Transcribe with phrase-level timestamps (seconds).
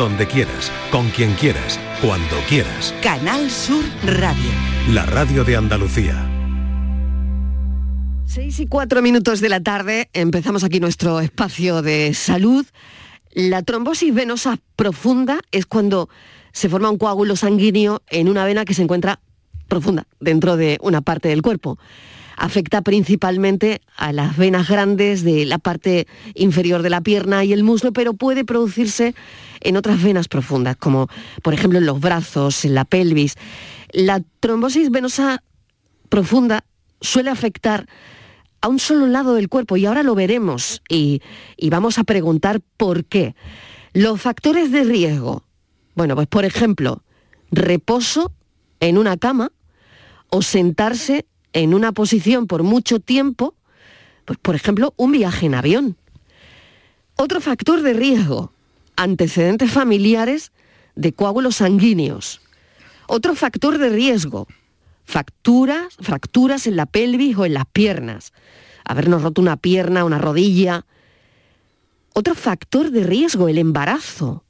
[0.00, 2.94] donde quieras, con quien quieras, cuando quieras.
[3.02, 4.50] Canal Sur Radio.
[4.94, 6.26] La radio de Andalucía.
[8.24, 12.64] Seis y cuatro minutos de la tarde empezamos aquí nuestro espacio de salud.
[13.32, 16.08] La trombosis venosa profunda es cuando
[16.52, 19.20] se forma un coágulo sanguíneo en una vena que se encuentra
[19.68, 21.78] profunda dentro de una parte del cuerpo.
[22.42, 27.64] Afecta principalmente a las venas grandes de la parte inferior de la pierna y el
[27.64, 29.14] muslo, pero puede producirse
[29.60, 31.08] en otras venas profundas, como
[31.42, 33.34] por ejemplo en los brazos, en la pelvis.
[33.92, 35.42] La trombosis venosa
[36.08, 36.64] profunda
[37.02, 37.86] suele afectar
[38.62, 41.20] a un solo lado del cuerpo y ahora lo veremos y,
[41.70, 43.34] vamos a preguntar por qué.
[43.92, 45.44] Los factores de riesgo.
[45.94, 47.02] Bueno, pues por ejemplo,
[47.50, 48.32] reposo
[48.80, 49.52] en una cama
[50.30, 53.54] o sentarse en una posición por mucho tiempo,
[54.24, 55.96] pues por ejemplo, un viaje en avión.
[57.16, 58.52] Otro factor de riesgo,
[58.96, 60.52] antecedentes familiares
[60.94, 62.40] de coágulos sanguíneos.
[63.06, 64.46] Otro factor de riesgo,
[65.04, 68.32] fracturas, fracturas en la pelvis o en las piernas.
[68.84, 70.86] Habernos roto una pierna, una rodilla.
[72.14, 74.44] Otro factor de riesgo, el embarazo,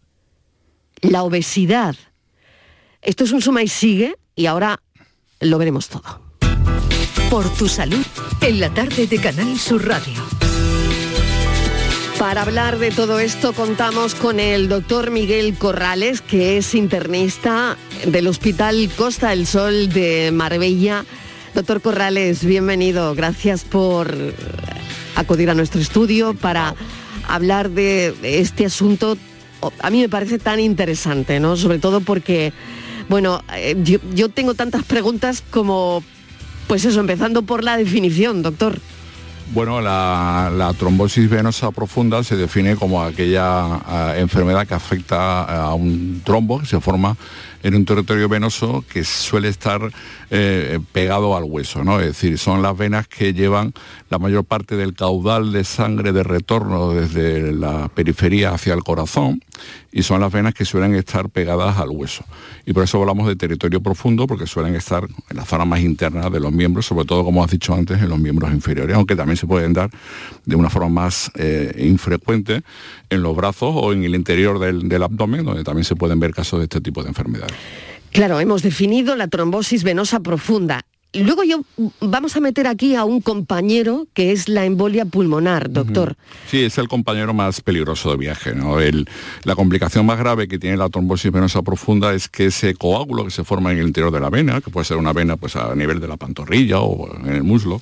[1.01, 1.97] la obesidad.
[3.03, 4.83] Esto es un suma y sigue y ahora
[5.41, 6.30] lo veremos todo.
[7.31, 8.05] Por tu salud,
[8.41, 10.21] en la tarde de Canal Sur Radio.
[12.19, 18.27] Para hablar de todo esto contamos con el doctor Miguel Corrales, que es internista del
[18.27, 21.05] Hospital Costa del Sol de Marbella.
[21.55, 23.15] Doctor Corrales, bienvenido.
[23.15, 24.13] Gracias por
[25.15, 26.75] acudir a nuestro estudio para
[27.29, 29.17] hablar de este asunto.
[29.79, 31.57] A mí me parece tan interesante, ¿no?
[31.57, 32.53] Sobre todo porque,
[33.09, 36.03] bueno, eh, yo, yo tengo tantas preguntas como,
[36.71, 38.79] pues eso, empezando por la definición, doctor.
[39.53, 46.23] Bueno, la, trombosis venosa profunda se define como aquella eh, enfermedad que afecta a un
[46.25, 47.17] trombo que se forma
[47.63, 49.81] en un territorio venoso que suele estar
[50.31, 52.01] eh, pegado al hueso, ¿no?
[52.01, 53.73] Es decir, son las venas que llevan
[54.09, 59.43] la mayor parte del caudal de sangre de retorno desde la periferia hacia el corazón
[59.93, 62.25] y son las venas que suelen estar pegadas al hueso.
[62.65, 66.31] Y por eso hablamos de territorio profundo, porque suelen estar en la zona más interna
[66.31, 69.37] de los miembros, sobre todo, como has dicho antes, en los miembros inferiores, aunque también
[69.37, 69.91] se pueden dar
[70.45, 72.63] de una forma más eh, infrecuente
[73.09, 76.33] en los brazos o en el interior del, del abdomen, donde también se pueden ver
[76.33, 77.50] casos de este tipo de enfermedades.
[78.13, 80.83] Claro, hemos definido la trombosis venosa profunda.
[81.13, 81.63] Luego yo
[82.01, 86.15] vamos a meter aquí a un compañero que es la embolia pulmonar, doctor.
[86.49, 88.55] Sí, es el compañero más peligroso de viaje.
[88.55, 88.79] ¿no?
[88.79, 89.09] El-
[89.43, 93.33] la complicación más grave que tiene la trombosis venosa profunda es que ese coágulo que
[93.33, 95.75] se forma en el interior de la vena, que puede ser una vena pues, a
[95.75, 97.81] nivel de la pantorrilla o en el muslo,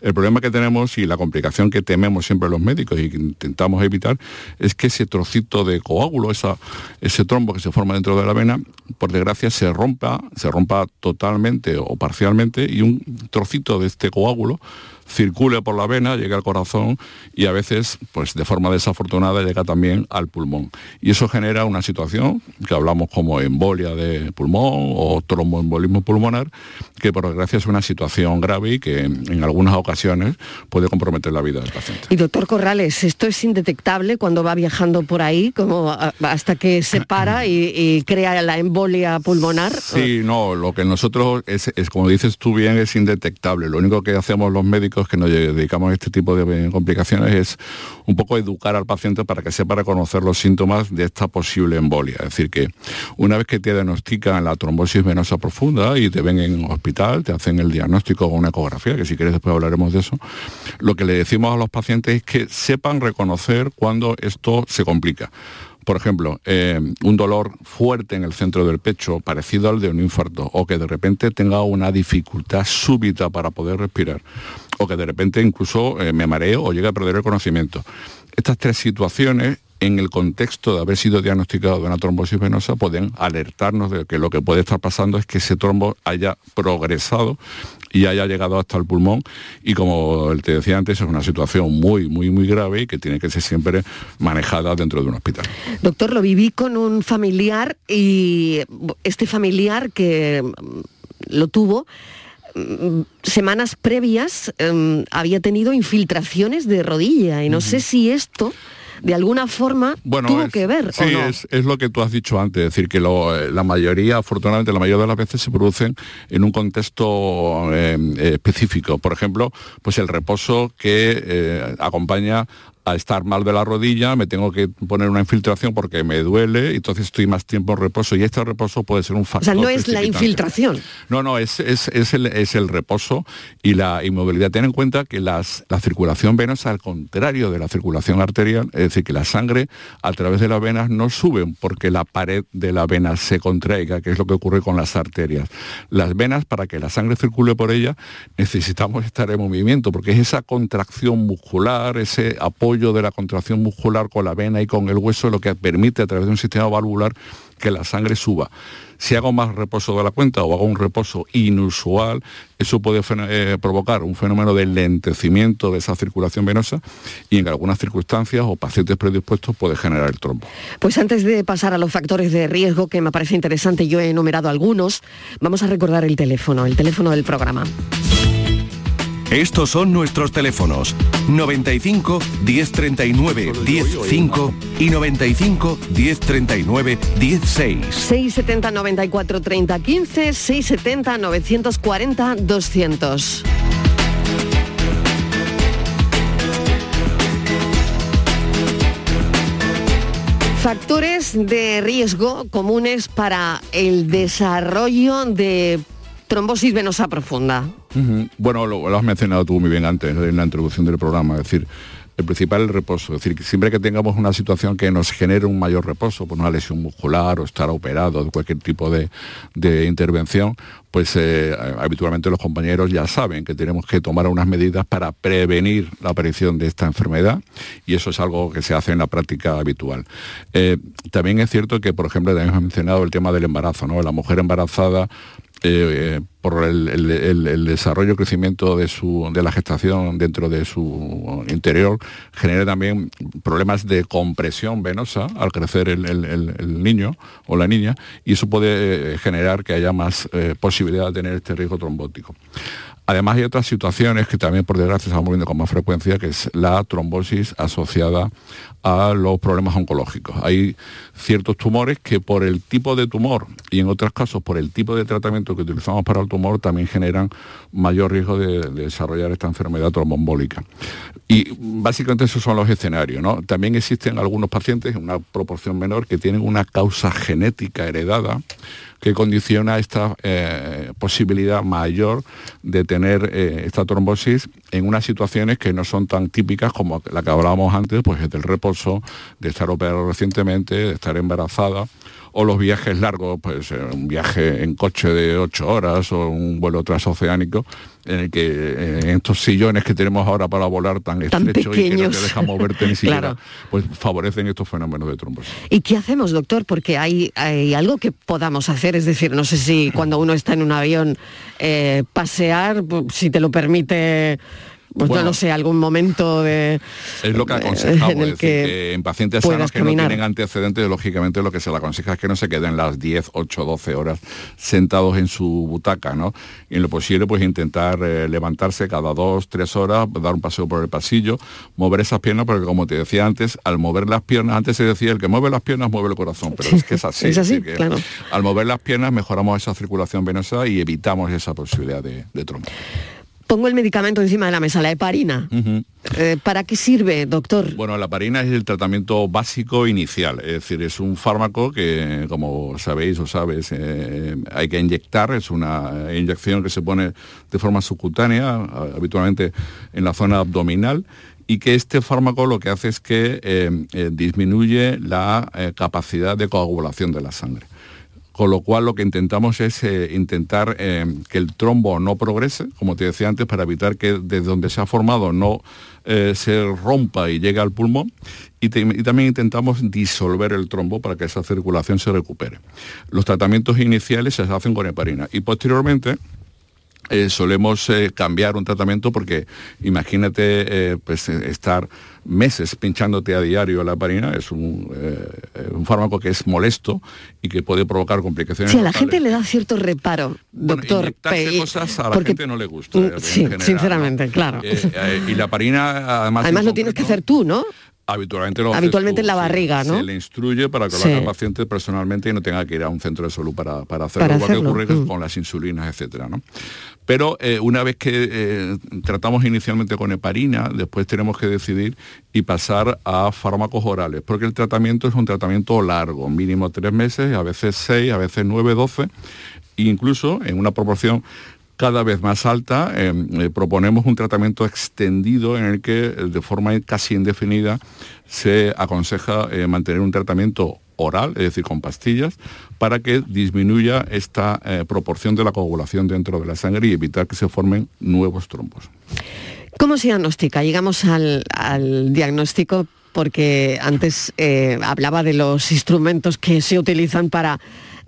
[0.00, 3.82] el problema que tenemos y la complicación que tememos siempre los médicos y que intentamos
[3.82, 4.18] evitar
[4.58, 8.60] es que ese trocito de coágulo, ese trombo que se forma dentro de la vena,
[8.98, 14.60] por desgracia se rompa, se rompa totalmente o parcialmente y un trocito de este coágulo
[15.08, 16.98] circule por la vena, llegue al corazón
[17.34, 20.70] y a veces, pues de forma desafortunada, llega también al pulmón.
[21.00, 26.48] Y eso genera una situación que hablamos como embolia de pulmón o tromboembolismo pulmonar,
[27.00, 30.36] que por desgracia es una situación grave y que en, algunas ocasiones
[30.68, 32.06] puede comprometer la vida del paciente.
[32.10, 37.00] Y doctor Corrales, esto es indetectable cuando va viajando por ahí, como hasta que se
[37.00, 39.72] para y, y crea la embolia pulmonar.
[39.72, 43.68] Sí, no, lo que nosotros es, es, como dices tú bien, es indetectable.
[43.68, 47.58] Lo único que hacemos los médicos que nos dedicamos a este tipo de complicaciones es
[48.06, 52.16] un poco educar al paciente para que sepa reconocer los síntomas de esta posible embolia.
[52.20, 52.68] Es decir, que
[53.18, 57.32] una vez que te diagnostican la trombosis venosa profunda y te ven en hospital, te
[57.32, 60.18] hacen el diagnóstico con una ecografía, que si quieres después hablaremos de eso,
[60.78, 65.30] lo que le decimos a los pacientes es que sepan reconocer cuando esto se complica.
[65.88, 70.00] Por ejemplo, eh, un dolor fuerte en el centro del pecho, parecido al de un
[70.00, 74.20] infarto, o que de repente tenga una dificultad súbita para poder respirar,
[74.76, 77.82] o que de repente incluso eh, me mareo o llegue a perder el conocimiento.
[78.36, 83.12] Estas tres situaciones en el contexto de haber sido diagnosticado de una trombosis venosa pueden
[83.16, 87.38] alertarnos de que lo que puede estar pasando es que ese trombo haya progresado
[87.92, 89.22] y haya llegado hasta el pulmón
[89.62, 93.18] y como te decía antes es una situación muy muy muy grave y que tiene
[93.18, 93.82] que ser siempre
[94.18, 95.44] manejada dentro de un hospital.
[95.82, 98.60] Doctor, lo viví con un familiar y
[99.04, 101.86] este familiar que mm, lo tuvo
[102.54, 108.52] mm, semanas previas mm, había tenido infiltraciones de rodilla y no sé si esto
[109.02, 111.26] de alguna forma tuvo es- que ver sí, o no.
[111.28, 114.18] es, es lo que tú has dicho antes, es decir, que lo, eh, la mayoría,
[114.18, 115.94] afortunadamente, la mayoría de las veces se producen
[116.30, 118.98] en un contexto eh, eh, específico.
[118.98, 119.52] Por ejemplo,
[119.82, 122.46] pues el reposo que eh, acompaña
[122.90, 126.74] a estar mal de la rodilla, me tengo que poner una infiltración porque me duele,
[126.74, 129.42] entonces estoy más tiempo en reposo y este reposo puede ser un factor.
[129.42, 130.80] O sea, no es la infiltración.
[131.08, 133.24] No, no, es, es, el, es, el, reposo
[133.62, 134.50] y la inmovilidad.
[134.50, 138.80] Ten en cuenta que las, la circulación venosa, al contrario de la circulación arterial, es
[138.80, 139.68] decir, que la sangre
[140.02, 144.00] a través de las venas no sube porque la pared de la vena se contraiga,
[144.00, 145.48] que es lo que ocurre con las arterias.
[145.90, 147.96] Las venas, para que la sangre circule por ellas,
[148.36, 154.08] necesitamos estar en movimiento, porque es esa contracción muscular, ese apoyo de la contracción muscular
[154.08, 156.68] con la vena y con el hueso lo que permite a través de un sistema
[156.68, 157.12] valvular
[157.58, 158.50] que la sangre suba.
[158.98, 162.22] Si hago más reposo de la cuenta o hago un reposo inusual,
[162.58, 166.80] eso puede eh, provocar un fenómeno de lentecimiento de esa circulación venosa
[167.30, 170.48] y en algunas circunstancias o pacientes predispuestos puede generar el trombo.
[170.80, 174.10] Pues antes de pasar a los factores de riesgo, que me parece interesante, yo he
[174.10, 175.02] enumerado algunos,
[175.40, 177.64] vamos a recordar el teléfono, el teléfono del programa.
[179.30, 180.94] Estos son nuestros teléfonos
[181.28, 187.94] 95 1039 105 y 95 1039 16.
[187.94, 193.44] 670 94 30 15 670 940 200.
[200.62, 205.80] Factores de riesgo comunes para el desarrollo de
[206.28, 207.64] trombosis venosa profunda.
[208.36, 211.66] Bueno, lo, has mencionado tú muy bien antes en la introducción del programa, es decir,
[212.18, 215.46] el principal el reposo, es decir, que siempre que tengamos una situación que nos genere
[215.46, 219.08] un mayor reposo, por una lesión muscular o estar operado de cualquier tipo de,
[219.86, 220.56] intervención,
[220.90, 225.90] pues eh, habitualmente los compañeros ya saben que tenemos que tomar unas medidas para prevenir
[226.00, 227.40] la aparición de esta enfermedad
[227.86, 230.04] y eso es algo que se hace en la práctica habitual.
[230.52, 230.76] Eh,
[231.12, 234.02] también es cierto que, por ejemplo, también hemos mencionado el tema del embarazo, ¿no?
[234.02, 235.08] La mujer embarazada
[235.62, 241.98] eh, por el, desarrollo y crecimiento de, su, de la gestación dentro de su interior,
[242.32, 243.10] genera también
[243.42, 247.16] problemas de compresión venosa al crecer el, niño
[247.46, 251.34] o la niña, y eso puede eh, generar que haya más eh, posibilidad de tener
[251.34, 252.34] este riesgo trombótico.
[253.08, 256.50] Además hay otras situaciones que también por desgracia estamos viendo con más frecuencia, que es
[256.52, 258.28] la trombosis asociada
[258.82, 260.36] a los problemas oncológicos.
[260.42, 260.76] Hay
[261.16, 264.94] ciertos tumores que por el tipo de tumor y en otros casos por el tipo
[264.94, 267.30] de tratamiento que utilizamos para el tumor también generan
[267.72, 270.62] mayor riesgo de, desarrollar esta enfermedad tromboembólica.
[271.26, 273.24] Y básicamente esos son los escenarios.
[273.46, 278.42] También existen algunos pacientes, una proporción menor, que tienen una causa genética heredada
[279.00, 282.24] que condiciona esta eh, posibilidad mayor
[282.62, 287.22] de tener eh, esta trombosis en unas situaciones que no son tan típicas como la
[287.22, 289.02] que hablábamos antes, pues del reposo,
[289.38, 291.86] de estar operado recientemente, de estar embarazada
[292.32, 296.60] o los viajes largos, pues eh, un viaje en coche de ocho horas o un
[296.60, 297.64] vuelo transoceánico,
[298.08, 301.90] en el que eh, en estos sillones que tenemos ahora para volar tan, estrechos y
[301.90, 303.36] que no te dejan moverte ni siquiera,
[303.70, 305.52] pues favorecen estos fenómenos de trombosis.
[305.70, 306.64] ¿Y qué hacemos, doctor?
[306.64, 310.54] Porque hay, hay algo que podamos hacer, es decir, no sé si cuando uno está
[310.54, 311.16] en un avión
[311.58, 314.38] eh, pasear, si te lo permite
[314.98, 316.80] pues bueno, no sé, algún momento de...
[317.22, 321.52] Es lo que aconsejamos, en, que en pacientes sanos que no tienen antecedentes, lógicamente lo
[321.52, 324.18] que se le aconseja es que no se queden las 10, 8, 12 horas
[324.56, 326.34] sentados en su butaca, ¿no?
[326.68, 330.66] Y en lo posible, pues intentar eh, levantarse cada dos, tres horas, dar un paseo
[330.66, 331.38] por el pasillo,
[331.76, 335.12] mover esas piernas, porque como te decía antes, al mover las piernas, antes se decía,
[335.12, 337.28] el que mueve las piernas mueve el corazón, pero es que es así.
[337.28, 337.96] es así, claro.
[338.30, 342.68] Al mover las piernas mejoramos esa circulación venosa y evitamos esa posibilidad de, de trombo.
[343.48, 345.48] Pongo el medicamento encima de la mesa, la heparina.
[346.18, 347.74] Eh, ¿Para qué sirve, doctor?
[347.76, 352.78] Bueno, la heparina es el tratamiento básico inicial, es decir, es un fármaco que, como
[352.78, 357.14] sabéis o sabes, eh, hay que inyectar, es una inyección que se pone
[357.50, 358.54] de forma subcutánea,
[358.94, 359.52] habitualmente
[359.94, 361.06] en la zona abdominal,
[361.46, 367.12] y que este fármaco lo que hace es que eh, disminuye la capacidad de coagulación
[367.12, 367.66] de la sangre
[368.38, 372.66] con lo cual lo que intentamos es eh, intentar eh, que el trombo no progrese,
[372.78, 375.60] como te decía antes, para evitar que desde donde se ha formado no
[376.04, 378.12] eh, se rompa y llegue al pulmón,
[378.60, 382.60] y, también intentamos disolver el trombo para que esa circulación se recupere.
[383.10, 386.16] Los tratamientos iniciales se hacen con heparina y posteriormente
[387.28, 389.46] solemos cambiar un tratamiento porque
[389.80, 391.88] imagínate pues, estar
[392.28, 397.00] meses pinchándote a diario la heparina, es un, eh, un, fármaco que es molesto
[397.40, 398.70] y que puede provocar complicaciones.
[398.70, 401.14] Sí, a la gente le da cierto reparo, doctor.
[401.22, 402.98] Bueno, cosas a la gente no le gusta.
[402.98, 404.60] Mm, sinceramente, claro.
[404.62, 406.44] Eh, eh, y la heparina además...
[406.44, 407.64] Además lo tienes que hacer tú, ¿no?
[408.10, 409.98] Habitualmente, lo Habitualmente en la barriga, ¿no?
[409.98, 412.82] Se le instruye para que lo haga el paciente personalmente y no tenga que ir
[412.82, 415.06] a un centro de salud para, para hacerlo, igual que ocurre mm.
[415.06, 416.40] con las insulinas, etcétera, ¿no?
[417.04, 421.98] Pero eh, una vez que eh, tratamos inicialmente con heparina, después tenemos que decidir
[422.32, 427.34] y pasar a fármacos orales, porque el tratamiento es un tratamiento largo, mínimo tres meses,
[427.36, 429.08] a veces seis, a veces nueve, doce,
[429.76, 431.22] incluso en una proporción
[431.78, 436.42] cada vez más alta, eh, eh, proponemos un tratamiento extendido en el que eh, de
[436.42, 437.78] forma casi indefinida
[438.26, 442.36] se aconseja mantener un tratamiento oral, es decir, con pastillas,
[442.78, 447.36] para que disminuya esta proporción de la coagulación dentro de la sangre y evitar que
[447.36, 448.90] se formen nuevos trombos.
[449.78, 450.62] ¿Cómo se diagnostica?
[450.62, 454.32] Llegamos al, diagnóstico porque antes
[454.82, 457.58] hablaba de los instrumentos que se utilizan para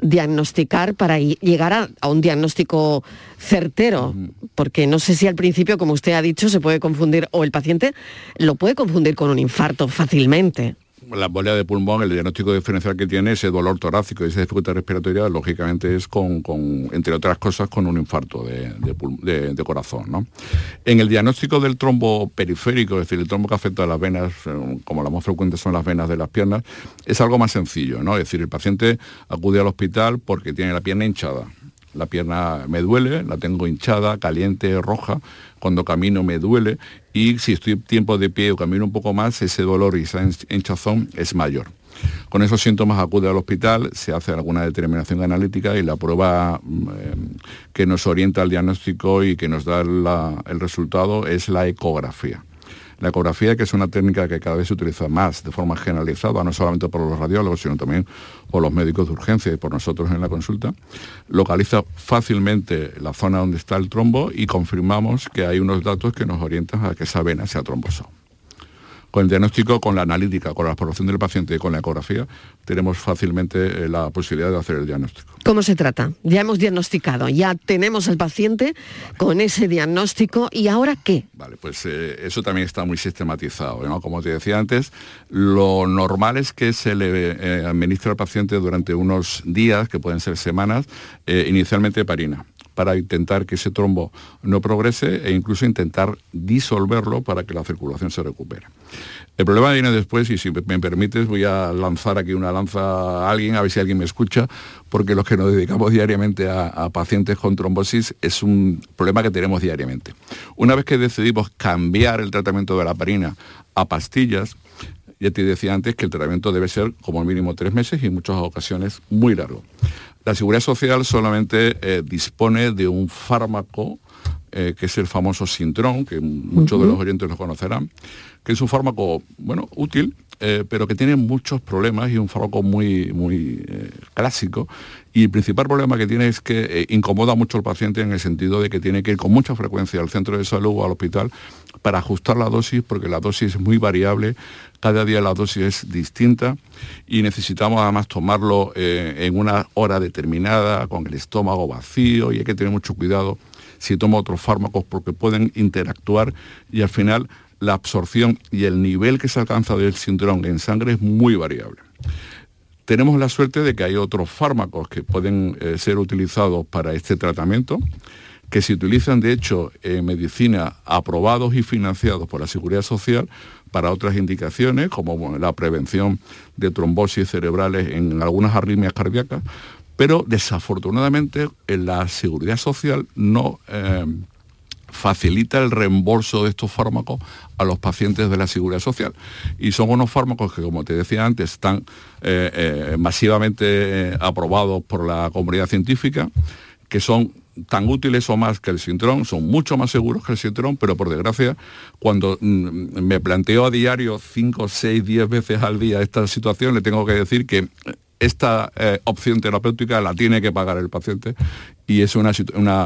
[0.02, 3.04] diagnosticar para llegar a, un diagnóstico
[3.38, 4.14] certero,
[4.54, 7.50] porque no sé si al principio, como usted ha dicho, se puede confundir, o el
[7.50, 7.94] paciente
[8.38, 10.76] lo puede confundir con un infarto fácilmente
[11.08, 14.74] la embolia de pulmón, el diagnóstico diferencial que tiene, ese dolor torácico y esa dificultad
[14.74, 16.42] respiratoria, lógicamente es con,
[16.92, 20.26] entre otras cosas, con un infarto de, corazón.
[20.84, 24.32] En el diagnóstico del trombo periférico, es decir, el trombo que afecta a las venas,
[24.46, 26.62] eh, como las más frecuentes son las venas de las piernas,
[27.06, 28.14] es algo más sencillo, ¿no?
[28.14, 31.46] Es decir, el paciente acude al hospital porque tiene la pierna hinchada.
[31.94, 35.20] La pierna me duele, la tengo hinchada, caliente, roja,
[35.58, 36.78] cuando camino me duele
[37.12, 40.22] y si estoy tiempo de pie o camino un poco más, ese dolor y esa
[40.48, 41.66] hinchazón es mayor.
[42.28, 46.88] Con esos síntomas acude al hospital, se hace alguna determinación analítica y la prueba mm,
[46.88, 47.14] eh,
[47.72, 52.44] que nos orienta al diagnóstico y que nos da el resultado es la ecografía.
[53.00, 56.44] La ecografía, que es una técnica que cada vez se utiliza más de forma generalizada,
[56.44, 58.06] no solamente por los radiólogos, sino también
[58.50, 60.72] por los médicos de urgencia y por nosotros en la consulta,
[61.28, 66.26] localiza fácilmente la zona donde está el trombo y confirmamos que hay unos datos que
[66.26, 68.04] nos orientan a que esa vena sea trombosa.
[69.10, 72.26] Con el diagnóstico, con la analítica, con la exploración del paciente y con la ecografía,
[72.64, 75.34] tenemos fácilmente eh, la posibilidad de hacer el diagnóstico.
[75.44, 76.12] ¿Cómo se trata?
[76.22, 78.74] Ya hemos diagnosticado, ya tenemos al paciente
[79.16, 81.24] con ese diagnóstico y ahora qué?
[81.32, 83.80] Vale, pues eh, eso también está muy sistematizado.
[84.00, 84.92] Como te decía antes,
[85.28, 90.20] lo normal es que se le eh, administre al paciente durante unos días, que pueden
[90.20, 90.86] ser semanas,
[91.26, 92.44] inicialmente heparina
[92.80, 94.10] para intentar que ese trombo
[94.42, 98.68] no progrese e incluso intentar disolverlo para que la circulación se recupere.
[99.36, 103.30] El problema viene después, y si me permites, voy a lanzar aquí una lanza a
[103.30, 104.48] alguien, a ver si alguien me escucha,
[104.88, 109.60] porque los que nos dedicamos diariamente a, pacientes con trombosis es un problema que tenemos
[109.60, 110.14] diariamente.
[110.56, 113.36] Una vez que decidimos cambiar el tratamiento de la parina
[113.74, 114.56] a pastillas,
[115.18, 118.14] ya te decía antes que el tratamiento debe ser como mínimo tres meses y en
[118.14, 119.62] muchas ocasiones muy largo.
[120.24, 123.98] La Seguridad Social solamente eh, dispone de un fármaco
[124.52, 127.88] eh, que es el famoso Sintrón, que muchos de los oyentes lo conocerán,
[128.42, 132.62] que es un fármaco, bueno, útil, eh, pero que tiene muchos problemas y un fármaco
[132.62, 133.64] muy, muy
[134.12, 134.66] clásico.
[135.12, 138.60] Y el principal problema que tiene es que incomoda mucho al paciente en el sentido
[138.60, 141.30] de que tiene que ir con mucha frecuencia al centro de salud o al hospital
[141.82, 144.34] para ajustar la dosis, porque la dosis es muy variable,
[144.80, 146.56] cada día la dosis es distinta
[147.06, 152.44] y necesitamos además tomarlo eh, en una hora determinada, con el estómago vacío y hay
[152.44, 153.38] que tener mucho cuidado
[153.78, 156.34] si toma otros fármacos porque pueden interactuar
[156.72, 157.28] y al final
[157.60, 161.80] la absorción y el nivel que se alcanza del síndrome en sangre es muy variable.
[162.86, 167.16] Tenemos la suerte de que hay otros fármacos que pueden eh, ser utilizados para este
[167.16, 167.78] tratamiento,
[168.50, 173.28] que se utilizan de hecho en medicina aprobados y financiados por la Seguridad Social
[173.70, 176.18] para otras indicaciones, como la prevención
[176.56, 179.42] de trombosis cerebrales en algunas arritmias cardíacas,
[179.96, 184.06] pero desafortunadamente en la seguridad social no eh,
[184.88, 187.20] facilita el reembolso de estos fármacos
[187.58, 189.12] a los pacientes de la seguridad social.
[189.58, 191.84] Y son unos fármacos que, como te decía antes, están
[192.22, 196.30] eh, eh, masivamente aprobados por la comunidad científica,
[196.88, 197.32] que son
[197.68, 200.96] tan útiles o más que el Sintrón, son mucho más seguros que el Sintrón, pero
[200.96, 201.56] por desgracia,
[201.98, 206.82] cuando mm, me planteo a diario 5, 6, 10 veces al día esta situación, le
[206.82, 207.68] tengo que decir que
[208.20, 211.34] esta eh, opción terapéutica la tiene que pagar el paciente
[211.90, 212.30] y es una,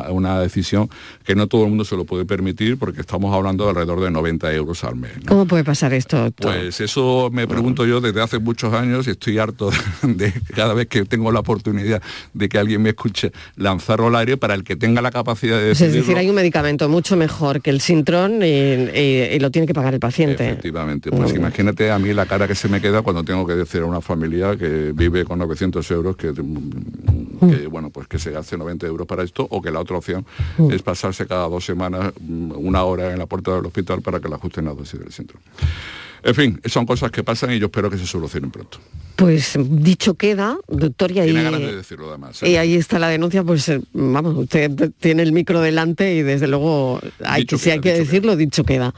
[0.08, 0.88] una, decisión
[1.24, 4.10] que no todo el mundo se lo puede permitir porque estamos hablando de alrededor de
[4.10, 5.12] 90 euros al mes.
[5.28, 6.32] ¿Cómo puede pasar esto?
[6.40, 9.70] Pues eso me pregunto yo desde hace muchos años y estoy harto
[10.02, 14.38] de cada vez que tengo la oportunidad de que alguien me escuche lanzarlo al aire
[14.38, 16.00] para el que tenga la capacidad de decidirlo.
[16.00, 19.92] Es decir, hay un medicamento mucho mejor que el Sintrón y, lo tiene que pagar
[19.92, 20.46] el paciente.
[20.46, 23.82] Efectivamente, pues imagínate a mí la cara que se me queda cuando tengo que decir
[23.82, 28.56] a una familia que vive con 900 euros que que bueno, pues que se gaste
[28.56, 30.24] 90 euros para esto, o que la otra opción
[30.70, 34.28] es pasarse cada dos semanas mm, una hora en la puerta del hospital para que
[34.28, 35.38] le ajusten la dosis del centro.
[36.22, 38.78] En fin, son cosas que pasan y yo espero que se solucionen pronto.
[39.16, 42.50] Pues dicho queda, doctor, y ahí, de decirlo además, ¿eh?
[42.50, 46.48] y ahí está la denuncia, pues eh, vamos, usted tiene el micro delante y desde
[46.48, 48.94] luego hay que, si hay que decirlo, dicho queda.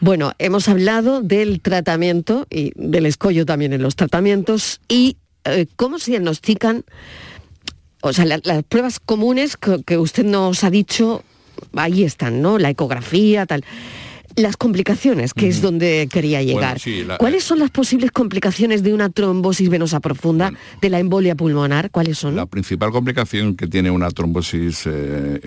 [0.00, 5.16] Bueno, hemos hablado del tratamiento y del escollo también en los tratamientos y
[5.46, 6.84] eh, cómo se diagnostican,
[8.04, 11.22] o sea, las pruebas comunes que, usted nos ha dicho,
[11.74, 12.58] ahí están, ¿no?
[12.58, 13.64] La ecografía, tal
[14.36, 16.80] las complicaciones, que es donde quería llegar.
[17.18, 21.90] ¿Cuáles son las posibles complicaciones de una trombosis venosa profunda, de la embolia pulmonar?
[21.90, 22.36] ¿Cuáles son?
[22.36, 25.40] La principal complicación que tiene una trombosis eh,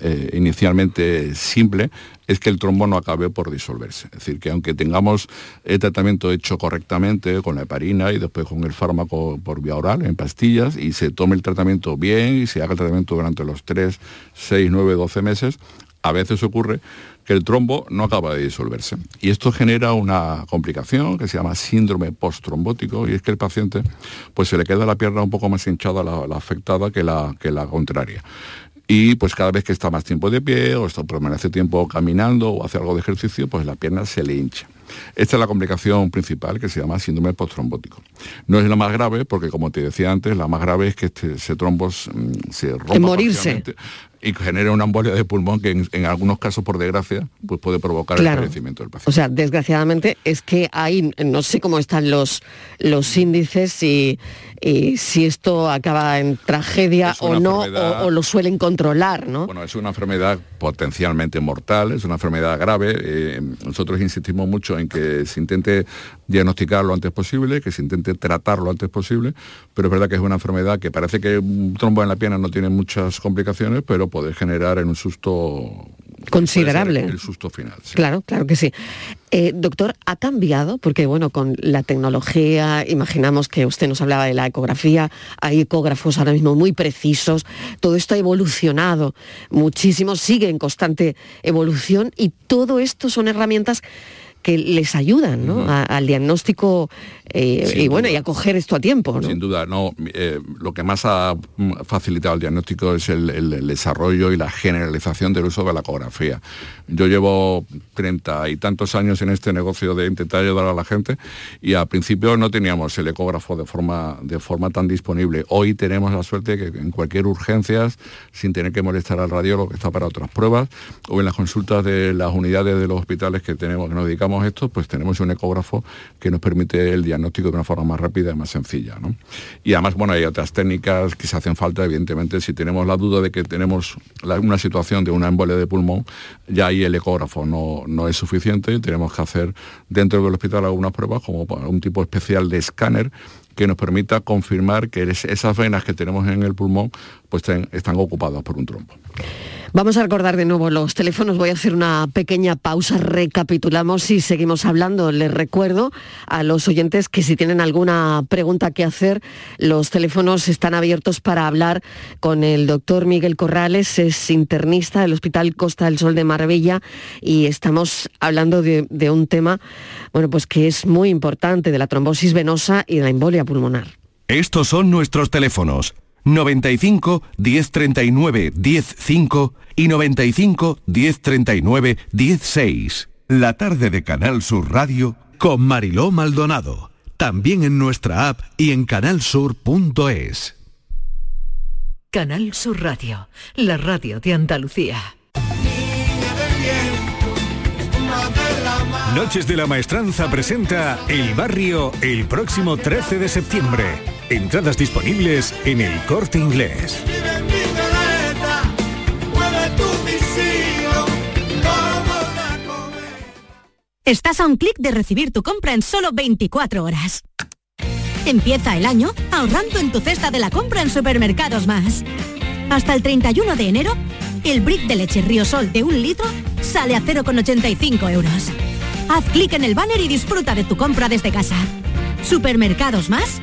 [0.00, 1.90] eh, inicialmente simple
[2.26, 4.06] es que el trombo no acabe por disolverse.
[4.06, 5.28] Es decir, que aunque tengamos
[5.64, 10.04] el tratamiento hecho correctamente con la heparina y después con el fármaco por vía oral,
[10.04, 13.62] en pastillas, y se tome el tratamiento bien y se haga el tratamiento durante los
[13.64, 13.98] 3,
[14.34, 15.58] 6, 9, 12 meses,
[16.02, 16.80] a veces ocurre
[17.24, 18.96] que el trombo no acaba de disolverse.
[19.20, 23.82] Y esto genera una complicación que se llama síndrome postrombótico, y es que el paciente
[24.34, 27.34] pues se le queda la pierna un poco más hinchada la, la afectada que la,
[27.40, 28.22] que la contraria
[28.86, 32.50] y pues cada vez que está más tiempo de pie o está, permanece tiempo caminando
[32.50, 34.66] o hace algo de ejercicio, pues la pierna se le hincha.
[35.16, 38.02] Esta es la complicación principal que se llama síndrome postrombótico.
[38.46, 41.06] No es la más grave porque, como te decía antes, la más grave es que
[41.06, 42.98] este, ese trombos mm, se rompa.
[42.98, 43.62] morirse
[44.24, 48.18] y genera una embolia de pulmón que en, algunos casos, por desgracia, pues puede provocar
[48.18, 49.10] el fallecimiento del paciente.
[49.10, 52.42] O sea, desgraciadamente es que hay, no sé cómo están los,
[52.78, 54.18] los índices y,
[54.96, 59.46] si esto acaba en tragedia o no, o, lo suelen controlar, ¿no?
[59.46, 62.96] Bueno, es una enfermedad potencialmente mortal, es una enfermedad grave.
[62.98, 65.84] Eh, nosotros insistimos mucho en que se intente
[66.26, 69.34] diagnosticar lo antes posible, que se intente tratar lo antes posible,
[69.74, 72.38] pero es verdad que es una enfermedad que parece que un trombo en la pierna
[72.38, 75.88] no tiene muchas complicaciones, pero puede generar en un susto
[76.30, 77.00] considerable.
[77.00, 77.74] El susto final.
[77.94, 78.72] Claro, claro que sí.
[79.30, 80.78] Eh, doctor, ¿ha cambiado?
[80.78, 86.18] Porque bueno, con la tecnología, imaginamos que usted nos hablaba de la ecografía, hay ecógrafos
[86.18, 87.44] ahora mismo muy precisos,
[87.80, 89.14] todo esto ha evolucionado
[89.50, 93.82] muchísimo, sigue en constante evolución y todo esto son herramientas
[94.44, 96.90] que les ayudan al diagnóstico
[97.32, 99.20] eh, y bueno, y a coger esto a tiempo.
[99.22, 99.92] Sin duda, no.
[99.98, 101.34] Eh, lo que más ha
[101.84, 106.42] facilitado el diagnóstico es el, desarrollo y la generalización del uso de la ecografía.
[106.86, 107.64] Yo llevo
[107.94, 111.16] treinta y tantos años en este negocio de intentar ayudar a la gente
[111.62, 115.44] y al principio no teníamos el ecógrafo de forma, de forma tan disponible.
[115.48, 117.98] Hoy tenemos la suerte que en cualquier urgencias,
[118.32, 120.68] sin tener que molestar al radiólogo que está para otras pruebas,
[121.08, 124.33] o en las consultas de las unidades de los hospitales que tenemos, que nos dedicamos
[124.42, 125.84] esto, pues tenemos un ecógrafo
[126.18, 128.96] que nos permite el diagnóstico de una forma más rápida y más sencilla.
[129.62, 133.20] Y además, bueno, hay otras técnicas que se hacen falta, evidentemente, si tenemos la duda
[133.20, 136.06] de que tenemos una situación de una embolia de pulmón,
[136.48, 139.54] ya ahí el ecógrafo no, no es suficiente, tenemos que hacer
[139.88, 143.12] dentro del hospital algunas pruebas, como un tipo especial de escáner
[143.54, 146.90] que nos permita confirmar que esas venas que tenemos en el pulmón
[147.28, 147.42] pues
[147.72, 148.94] están ocupadas por un trombo.
[149.76, 151.36] Vamos a recordar de nuevo los teléfonos.
[151.36, 152.96] Voy a hacer una pequeña pausa.
[152.96, 155.10] Recapitulamos y seguimos hablando.
[155.10, 155.90] Les recuerdo
[156.28, 159.20] a los oyentes que si tienen alguna pregunta que hacer,
[159.58, 161.82] los teléfonos están abiertos para hablar
[162.20, 163.98] con el doctor Miguel Corrales.
[163.98, 166.80] Es internista del Hospital Costa del Sol de Marbella
[167.20, 169.60] y estamos hablando de, un tema,
[170.12, 173.88] bueno, pues que es muy importante, de la trombosis venosa y de la embolia pulmonar.
[174.28, 183.08] Estos son nuestros teléfonos 95 1039 105 y 95 1039 16.
[183.28, 186.90] La tarde de Canal Sur Radio con Mariló Maldonado.
[187.16, 190.56] También en nuestra app y en canalsur.es.
[192.10, 195.16] Canal Sur Radio, la radio de Andalucía.
[199.14, 204.13] Noches de la Maestranza presenta El Barrio el próximo 13 de septiembre.
[204.30, 206.98] Entradas disponibles en el corte inglés.
[214.06, 217.22] Estás a un clic de recibir tu compra en solo 24 horas.
[218.24, 222.02] Empieza el año ahorrando en tu cesta de la compra en Supermercados Más.
[222.70, 223.94] Hasta el 31 de enero,
[224.44, 226.26] el brick de leche Sol de un litro
[226.62, 228.50] sale a 0,85 euros.
[229.10, 231.56] Haz clic en el banner y disfruta de tu compra desde casa.
[232.22, 233.42] Supermercados Más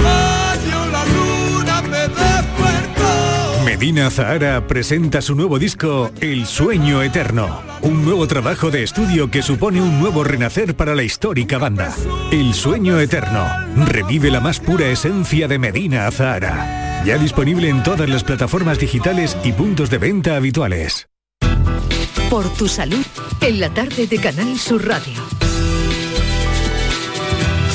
[3.81, 9.41] Medina Zahara presenta su nuevo disco El Sueño Eterno, un nuevo trabajo de estudio que
[9.41, 11.91] supone un nuevo renacer para la histórica banda.
[12.31, 13.43] El Sueño Eterno
[13.87, 17.01] revive la más pura esencia de Medina Zahara.
[17.07, 21.07] Ya disponible en todas las plataformas digitales y puntos de venta habituales.
[22.29, 23.03] Por tu salud,
[23.41, 25.40] en la tarde de Canal Sur Radio.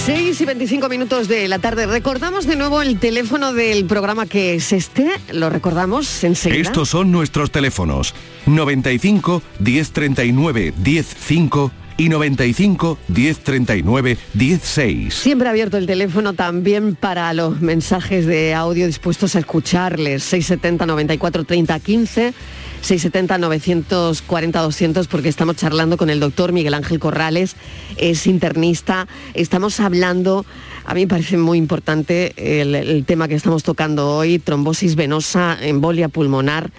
[0.07, 1.85] 6 y 25 minutos de la tarde.
[1.85, 5.11] Recordamos de nuevo el teléfono del programa que es este.
[5.33, 6.63] Lo recordamos enseguida.
[6.63, 8.15] Estos son nuestros teléfonos
[8.47, 15.13] 95 1039 105 y 95 1039 16.
[15.13, 20.23] Siempre abierto el teléfono también para los mensajes de audio dispuestos a escucharles.
[20.23, 22.35] 670 94 30 15.
[22.83, 27.57] 670-940-200 porque estamos charlando con el doctor Miguel Ángel Corrales,
[27.97, 29.09] es internista.
[29.35, 30.45] Estamos hablando,
[30.85, 36.09] a mí me parece muy importante el, tema que estamos tocando hoy, trombosis venosa, embolia
[36.09, 36.71] pulmonar.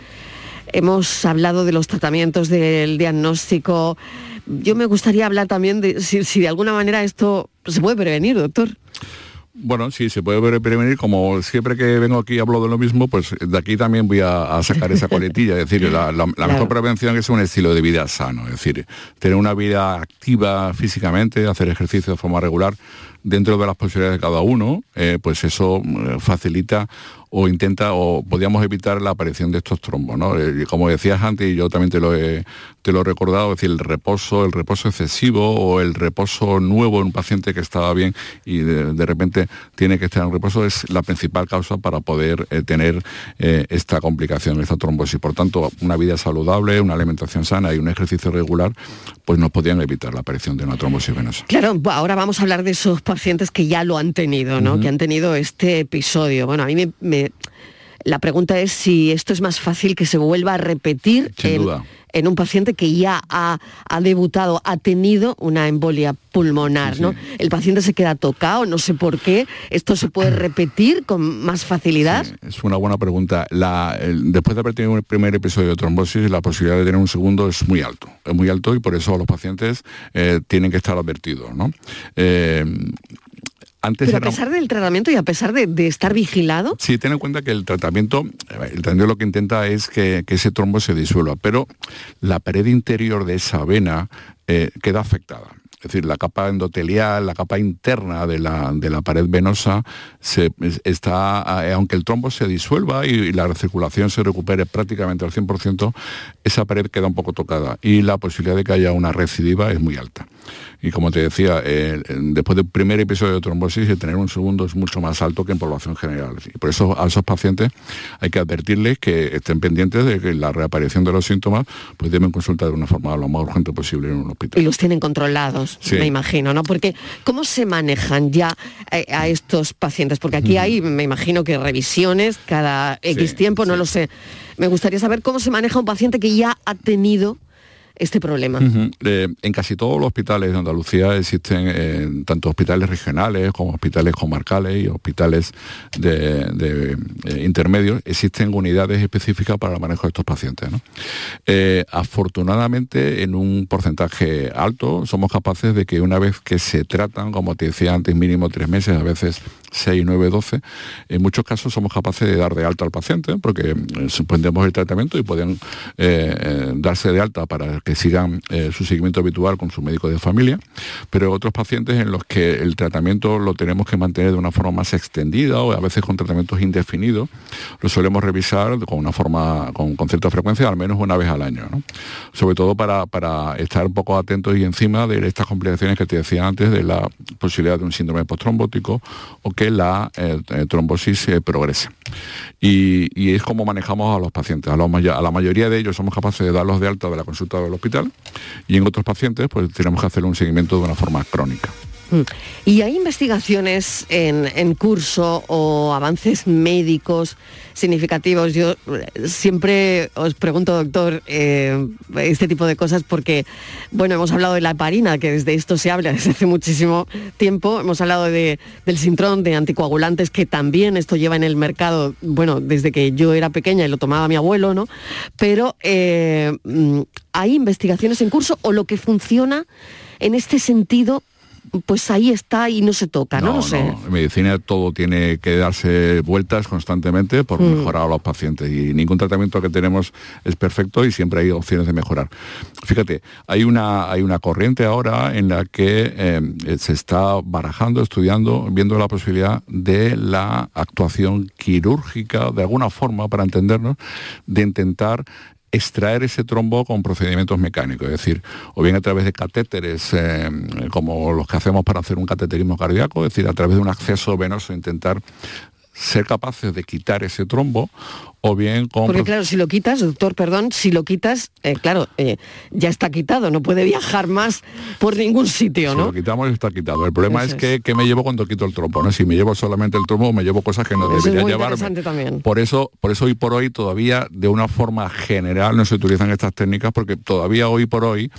[0.73, 3.97] Hemos hablado de los tratamientos, del diagnóstico.
[4.45, 8.69] Yo me gustaría hablar también de si de alguna manera esto se puede prevenir, doctor.
[9.59, 12.77] Bueno, sí, se puede pre- prevenir, como siempre que vengo aquí y hablo de lo
[12.77, 16.25] mismo, pues de aquí también voy a, a sacar esa coletilla, es decir, la, la-
[16.27, 16.53] la Claro.
[16.53, 18.85] mejor prevención es un estilo de vida sano, es decir,
[19.17, 22.75] tener una vida activa físicamente, hacer ejercicio de forma regular,
[23.23, 26.87] dentro de las posibilidades de cada uno, eh, pues eso eh, facilita
[27.29, 30.37] o intenta o podíamos evitar la aparición de estos trombos, ¿no?
[30.39, 32.43] Eh, y como decías antes, y yo también te lo he,
[32.81, 36.99] te lo he recordado, es decir, el reposo, el reposo excesivo o el reposo nuevo
[36.99, 40.65] en un paciente que estaba bien y de, de repente tiene que estar en reposo
[40.65, 43.03] es la principal causa para poder eh, tener
[43.39, 45.19] eh, esta complicación, esta trombosis.
[45.19, 48.71] Por tanto, una vida saludable, una alimentación sana y un ejercicio regular,
[49.25, 51.45] pues nos podían evitar la aparición de una trombosis venosa.
[51.47, 54.79] Claro, ahora vamos a hablar de esos pacientes que ya lo han tenido, ¿no?
[54.79, 56.45] Que han tenido este episodio.
[56.45, 57.16] Bueno, a mí me, me-
[58.03, 61.33] la pregunta es si esto es más fácil que se vuelva a repetir
[62.13, 67.13] en, un paciente que ya ha, ha debutado, ha tenido una embolia pulmonar, ¿no?
[67.37, 69.45] El paciente se queda tocado, no sé por qué.
[69.69, 72.25] Esto se puede repetir con más facilidad.
[72.25, 73.45] Sí, es una buena pregunta.
[73.51, 76.99] La- el- después de haber tenido un primer episodio de trombosis, la posibilidad de tener
[77.01, 78.07] un segundo es muy alto.
[78.23, 81.53] Es muy alto y por eso los pacientes eh, tienen que estar advertidos.
[81.53, 81.71] ¿no?
[82.15, 82.63] Eh,
[83.81, 87.11] antes Pero a pesar del tratamiento y a pesar de, de estar vigilado, Sí, ten
[87.13, 90.79] en cuenta que el tratamiento, el tratamiento lo que intenta es que, que ese trombo
[90.79, 91.67] se disuelva, pero
[92.21, 94.09] la pared interior de esa vena
[94.47, 95.47] eh, queda afectada.
[95.79, 99.83] Es decir, la capa endotelial, la capa interna de la, de la pared venosa,
[100.19, 104.65] se, es- está, eh, aunque el trombo se disuelva y, y la circulación se recupere
[104.65, 105.93] prácticamente al 100%,
[106.43, 109.79] esa pared queda un poco tocada y la posibilidad de que haya una recidiva es
[109.79, 110.27] muy alta.
[110.81, 114.65] Y como te decía, eh, después del primer episodio de trombosis, el tener un segundo
[114.65, 116.35] es mucho más alto que en población general.
[116.45, 117.69] Y por eso a esos pacientes
[118.19, 121.65] hay que advertirles que estén pendientes de que la reaparición de los síntomas
[121.97, 124.61] pues deben consultar de una forma lo más urgente posible en un hospital.
[124.61, 125.95] y los tienen controlados, Sí.
[125.95, 126.63] me imagino, ¿no?
[126.63, 128.55] Porque ¿cómo se manejan ya
[128.91, 130.19] eh, a estos pacientes?
[130.19, 133.79] Porque aquí hay, me imagino que revisiones cada X Sí, tiempo, no sí.
[133.79, 134.09] lo sé.
[134.57, 137.37] Me gustaría saber cómo se maneja un paciente que ya ha tenido
[137.99, 138.59] este problema.
[139.03, 144.13] Eh, en casi todos los hospitales de Andalucía existen eh, tanto hospitales regionales como hospitales
[144.13, 145.51] comarcales y hospitales
[145.97, 150.69] de, de, eh, intermedios, existen unidades específicas para el manejo de estos pacientes.
[151.91, 157.55] afortunadamente, en un porcentaje alto, somos capaces de que una vez que se tratan, como
[157.55, 160.61] te decía antes, mínimo tres meses, a veces 6, 9, 12,
[161.09, 163.75] en muchos casos somos capaces de dar de alta al paciente porque
[164.07, 165.59] suspendemos el tratamiento y pueden
[166.81, 170.59] darse de alta para que sigan eh, su seguimiento habitual con su médico de familia,
[171.09, 174.71] pero otros pacientes en los que el tratamiento lo tenemos que mantener de una forma
[174.71, 177.29] más extendida o a veces con tratamientos indefinidos,
[177.79, 181.63] lo solemos revisar con una forma, con, cierta frecuencia, al menos una vez al año,
[182.33, 186.17] sobre todo para, para estar un poco atentos y encima de estas complicaciones que te
[186.17, 187.07] decía antes de la
[187.39, 189.01] posibilidad de un síndrome postrombótico
[189.43, 191.87] o que la eh, trombosis eh, progrese.
[192.59, 194.71] Y, es como manejamos a los pacientes.
[194.71, 197.23] A, los a la mayoría de ellos somos capaces de darlos de alta de la
[197.23, 198.11] consulta del hospital
[198.67, 201.69] y en otros pacientes pues tenemos que hacer un seguimiento de una forma crónica.
[202.11, 202.21] Mm.
[202.65, 207.37] ¿Y hay investigaciones en, curso o avances médicos
[207.73, 208.53] significativos?
[208.53, 213.45] Yo eh, siempre os pregunto, doctor, eh, este tipo de cosas porque,
[213.91, 217.79] bueno, hemos hablado de la heparina, que desde esto se habla desde hace muchísimo tiempo.
[217.79, 222.59] Hemos hablado de, del sintrón, de anticoagulantes, que también esto lleva en el mercado, bueno,
[222.61, 224.87] desde que yo era pequeña y lo tomaba mi abuelo, ¿no?
[225.37, 227.01] Pero eh, mm,
[227.33, 229.65] hay investigaciones en curso o lo que funciona
[230.19, 231.23] en este sentido
[231.85, 233.79] pues ahí está y no se toca, no, no lo sé.
[233.79, 237.77] En medicina todo tiene que darse vueltas constantemente por Mm.
[237.77, 241.87] mejorar a los pacientes y ningún tratamiento que tenemos es perfecto y siempre hay opciones
[241.87, 242.29] de mejorar.
[242.85, 248.67] Fíjate, hay una, hay una corriente ahora en la que eh, se está barajando, estudiando,
[248.71, 253.97] viendo la posibilidad de la actuación quirúrgica, de alguna forma, para entendernos,
[254.45, 255.23] de intentar
[255.71, 258.41] extraer ese trombo con procedimientos mecánicos, es decir,
[258.73, 260.49] o bien a través de catéteres eh,
[260.89, 263.89] como los que hacemos para hacer un cateterismo cardíaco, es decir, a través de un
[263.89, 265.21] acceso venoso intentar
[265.93, 267.89] ser capaces de quitar ese trombo
[268.41, 272.07] o bien con Porque claro, si lo quitas, doctor, perdón, si lo quitas, eh, claro,
[272.17, 272.37] eh,
[272.71, 274.63] ya está quitado, no puede viajar más
[274.99, 276.05] por ningún sitio, Si ¿no?
[276.07, 277.05] lo quitamos está quitado.
[277.05, 279.11] El problema Eso es que, que me llevo cuando quito el trombo, ¿no?
[279.11, 282.01] Si me llevo solamente el trombo, me llevo cosas que no Eso debería muy llevarme.
[282.01, 282.41] también.
[282.41, 286.29] Por eso, por eso hoy por hoy todavía de una forma general no se utilizan
[286.31, 288.31] estas técnicas porque todavía hoy por hoy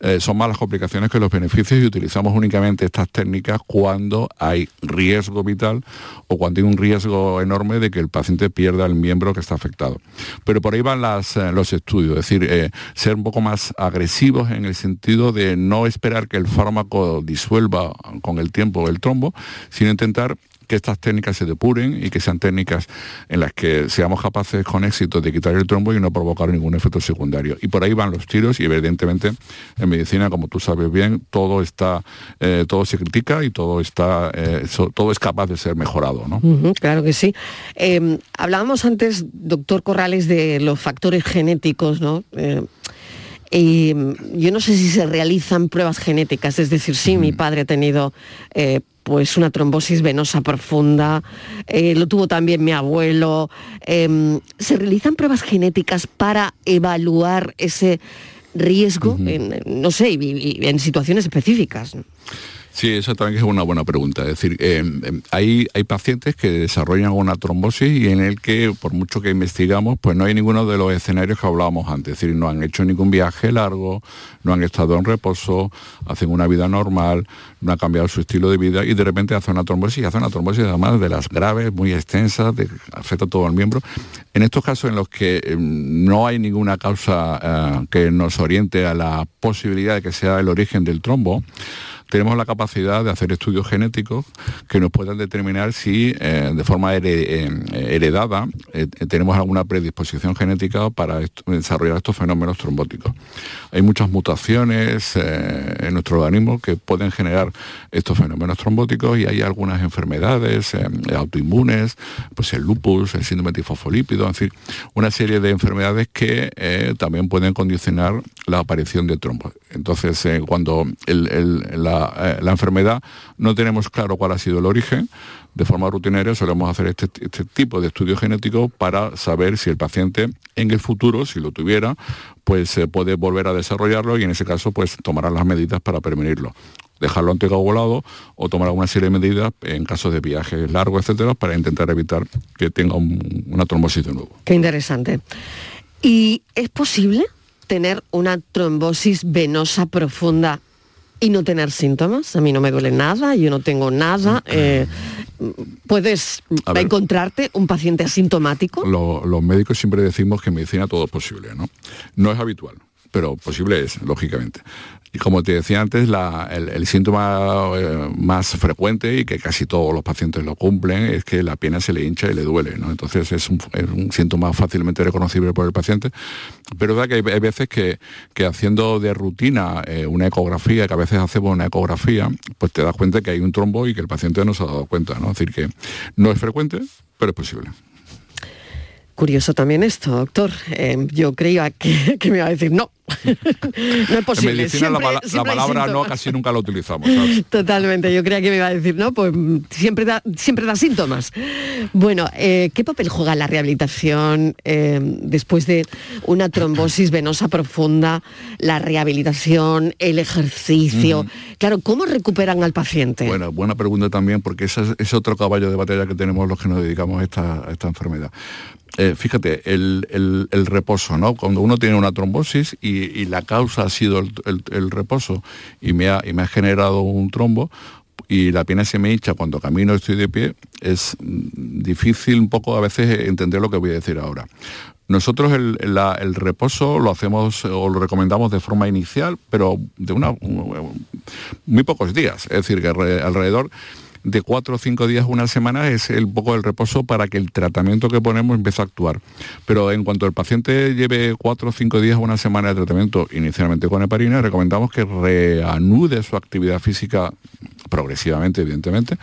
[0.00, 4.68] eh, son más las complicaciones que los beneficios y utilizamos únicamente estas técnicas cuando hay
[4.80, 5.84] riesgo vital
[6.26, 9.54] o cuando hay un riesgo enorme de que el paciente pierda el miembro que está
[9.54, 10.00] afectado.
[10.44, 13.74] Pero por ahí van las, eh, los estudios, es decir, eh, ser un poco más
[13.76, 19.00] agresivos en el sentido de no esperar que el fármaco disuelva con el tiempo el
[19.00, 19.34] trombo,
[19.70, 20.36] sino intentar
[20.72, 22.86] que estas técnicas se depuren y que sean técnicas
[23.28, 26.74] en las que seamos capaces con éxito de quitar el trombo y no provocar ningún
[26.74, 27.58] efecto secundario.
[27.60, 29.32] Y por ahí van los tiros y evidentemente
[29.78, 32.02] en medicina, como tú sabes bien, todo está,
[32.40, 36.40] eh, todo se critica y todo está, eh, todo es capaz de ser mejorado, ¿no?
[36.80, 37.34] Claro que sí.
[37.74, 42.24] Eh, hablábamos antes, doctor Corrales, de los factores genéticos, ¿no?
[43.52, 47.60] Y mm, yo no sé si se realizan pruebas genéticas, es decir, sí, mi padre
[47.60, 48.12] ha tenido
[48.54, 51.22] eh, pues una trombosis venosa profunda,
[51.66, 53.50] eh, lo tuvo también mi abuelo.
[53.86, 58.00] Eh, ¿Se realizan pruebas genéticas para evaluar ese
[58.54, 61.94] riesgo, en, no sé, y- y en situaciones específicas?
[61.94, 62.04] ¿no?
[62.72, 64.22] Sí, eso también es una buena pregunta.
[64.22, 68.74] Es decir, eh, eh, hay, hay pacientes que desarrollan una trombosis y en el que,
[68.80, 72.14] por mucho que investigamos, pues no hay ninguno de los escenarios que hablábamos antes.
[72.14, 74.02] Es decir, no han hecho ningún viaje largo,
[74.42, 75.70] no han estado en reposo,
[76.06, 77.28] hacen una vida normal,
[77.60, 80.16] no ha cambiado su estilo de vida y de repente hace una trombosis y hace
[80.16, 82.54] una trombosis además de las graves, muy extensas,
[82.92, 83.80] afecta a todo el miembro.
[84.32, 88.86] En estos casos en los que eh, no hay ninguna causa eh, que nos oriente
[88.86, 91.44] a la posibilidad de que sea el origen del trombo,
[92.12, 94.26] tenemos la capacidad de hacer estudios genéticos
[94.68, 100.90] que nos puedan determinar si eh, de forma eh, heredada eh, tenemos alguna predisposición genética
[100.90, 103.14] para desarrollar estos fenómenos trombóticos.
[103.70, 107.50] Hay muchas mutaciones en nuestro organismo que pueden generar
[107.90, 110.76] estos fenómenos trombóticos y hay algunas enfermedades
[111.16, 111.96] autoinmunes,
[112.34, 114.50] pues el lupus, el síndrome tifosfolípido, en fin,
[114.92, 119.52] una serie de enfermedades que también pueden condicionar la aparición de trombos.
[119.70, 121.14] Entonces, eh, cuando eh,
[121.76, 123.02] la enfermedad
[123.38, 125.08] no tenemos claro cuál ha sido el origen,
[125.54, 129.76] de forma rutinaria solemos hacer este, este tipo de estudios genéticos para saber si el
[129.76, 131.94] paciente en el futuro, si lo tuviera,
[132.44, 136.00] pues se puede volver a desarrollarlo y en ese caso pues tomarán las medidas para
[136.00, 136.54] prevenirlo
[137.00, 138.04] dejarlo anticoagulado
[138.36, 142.24] o tomar alguna serie de medidas en caso de viajes largos, etcétera, para intentar evitar
[142.56, 144.30] que tenga un- una trombosis de nuevo.
[144.44, 145.18] Qué interesante.
[146.00, 147.24] ¿Y es posible
[147.72, 150.60] tener una trombosis venosa profunda
[151.20, 152.36] y no tener síntomas?
[152.36, 154.42] A mí no me duele nada, yo no tengo nada.
[154.44, 154.86] eh,
[155.86, 156.84] ¿Puedes A ver.
[156.84, 158.84] encontrarte un paciente asintomático?
[158.86, 161.66] Lo- los médicos siempre decimos que en medicina todo es posible, ¿no?
[162.14, 162.74] No es habitual,
[163.10, 164.60] pero posible es, lógicamente.
[165.14, 169.92] Y como te decía antes, la- el, síntoma eh, más frecuente y que casi todos
[169.92, 172.90] los pacientes lo cumplen es que la pierna se le hincha y le duele, ¿no?
[172.90, 173.60] Entonces es un,
[174.10, 176.10] síntoma fácilmente reconocible por el paciente.
[176.78, 177.98] Pero es verdad que hay, veces que,
[178.32, 182.82] que haciendo de rutina eh, una ecografía, que a veces hacemos una ecografía, pues te
[182.82, 185.18] das cuenta que hay un trombo y que el paciente no se ha dado cuenta,
[185.18, 185.32] ¿no?
[185.32, 185.68] Es decir, que
[186.16, 186.80] no es frecuente,
[187.18, 187.70] pero es posible.
[189.14, 190.50] Curioso también esto, doctor.
[190.70, 192.90] Eh, yo creía que me iba a decir no.
[193.24, 194.50] no es posible.
[194.52, 197.08] En medicina la, Siempre- palabra no casi nunca la utilizamos.
[197.08, 197.44] ¿sabes?
[197.50, 199.32] Totalmente, yo creía que me iba a decir, no, pues
[199.70, 201.32] siempre da, siempre da síntomas.
[201.92, 205.84] Bueno, eh, ¿qué papel juega la rehabilitación eh, después de
[206.24, 208.22] una trombosis venosa profunda,
[208.58, 211.26] la rehabilitación, el ejercicio?
[211.58, 213.26] Claro, ¿cómo recuperan al paciente?
[213.26, 216.60] Bueno, buena pregunta también, porque ese es, es otro caballo de batalla que tenemos los
[216.60, 218.30] que nos dedicamos a esta, a esta enfermedad.
[218.98, 221.34] Eh, fíjate, el, el- reposo, ¿no?
[221.34, 225.42] Cuando uno tiene una trombosis y, la causa ha sido el, reposo
[225.80, 227.70] y me, ha, y me ha generado un trombo,
[228.28, 232.48] y la pierna se me hincha cuando camino estoy de pie, es mm, difícil un
[232.50, 234.46] poco a veces entender lo que voy a decir ahora.
[235.08, 240.34] Nosotros el, el reposo lo hacemos o lo recomendamos de forma inicial, pero de una
[241.66, 243.70] muy pocos días, es decir, que alre- alrededor
[244.24, 247.52] de cuatro o cinco días, una semana, es el poco el reposo para que el
[247.52, 249.20] tratamiento que ponemos empiece a actuar.
[249.66, 253.88] Pero en cuanto el paciente lleve cuatro o cinco días, una semana de tratamiento, inicialmente
[253.88, 257.32] con heparina, recomendamos que reanude su actividad física
[257.90, 259.16] progresivamente, evidentemente,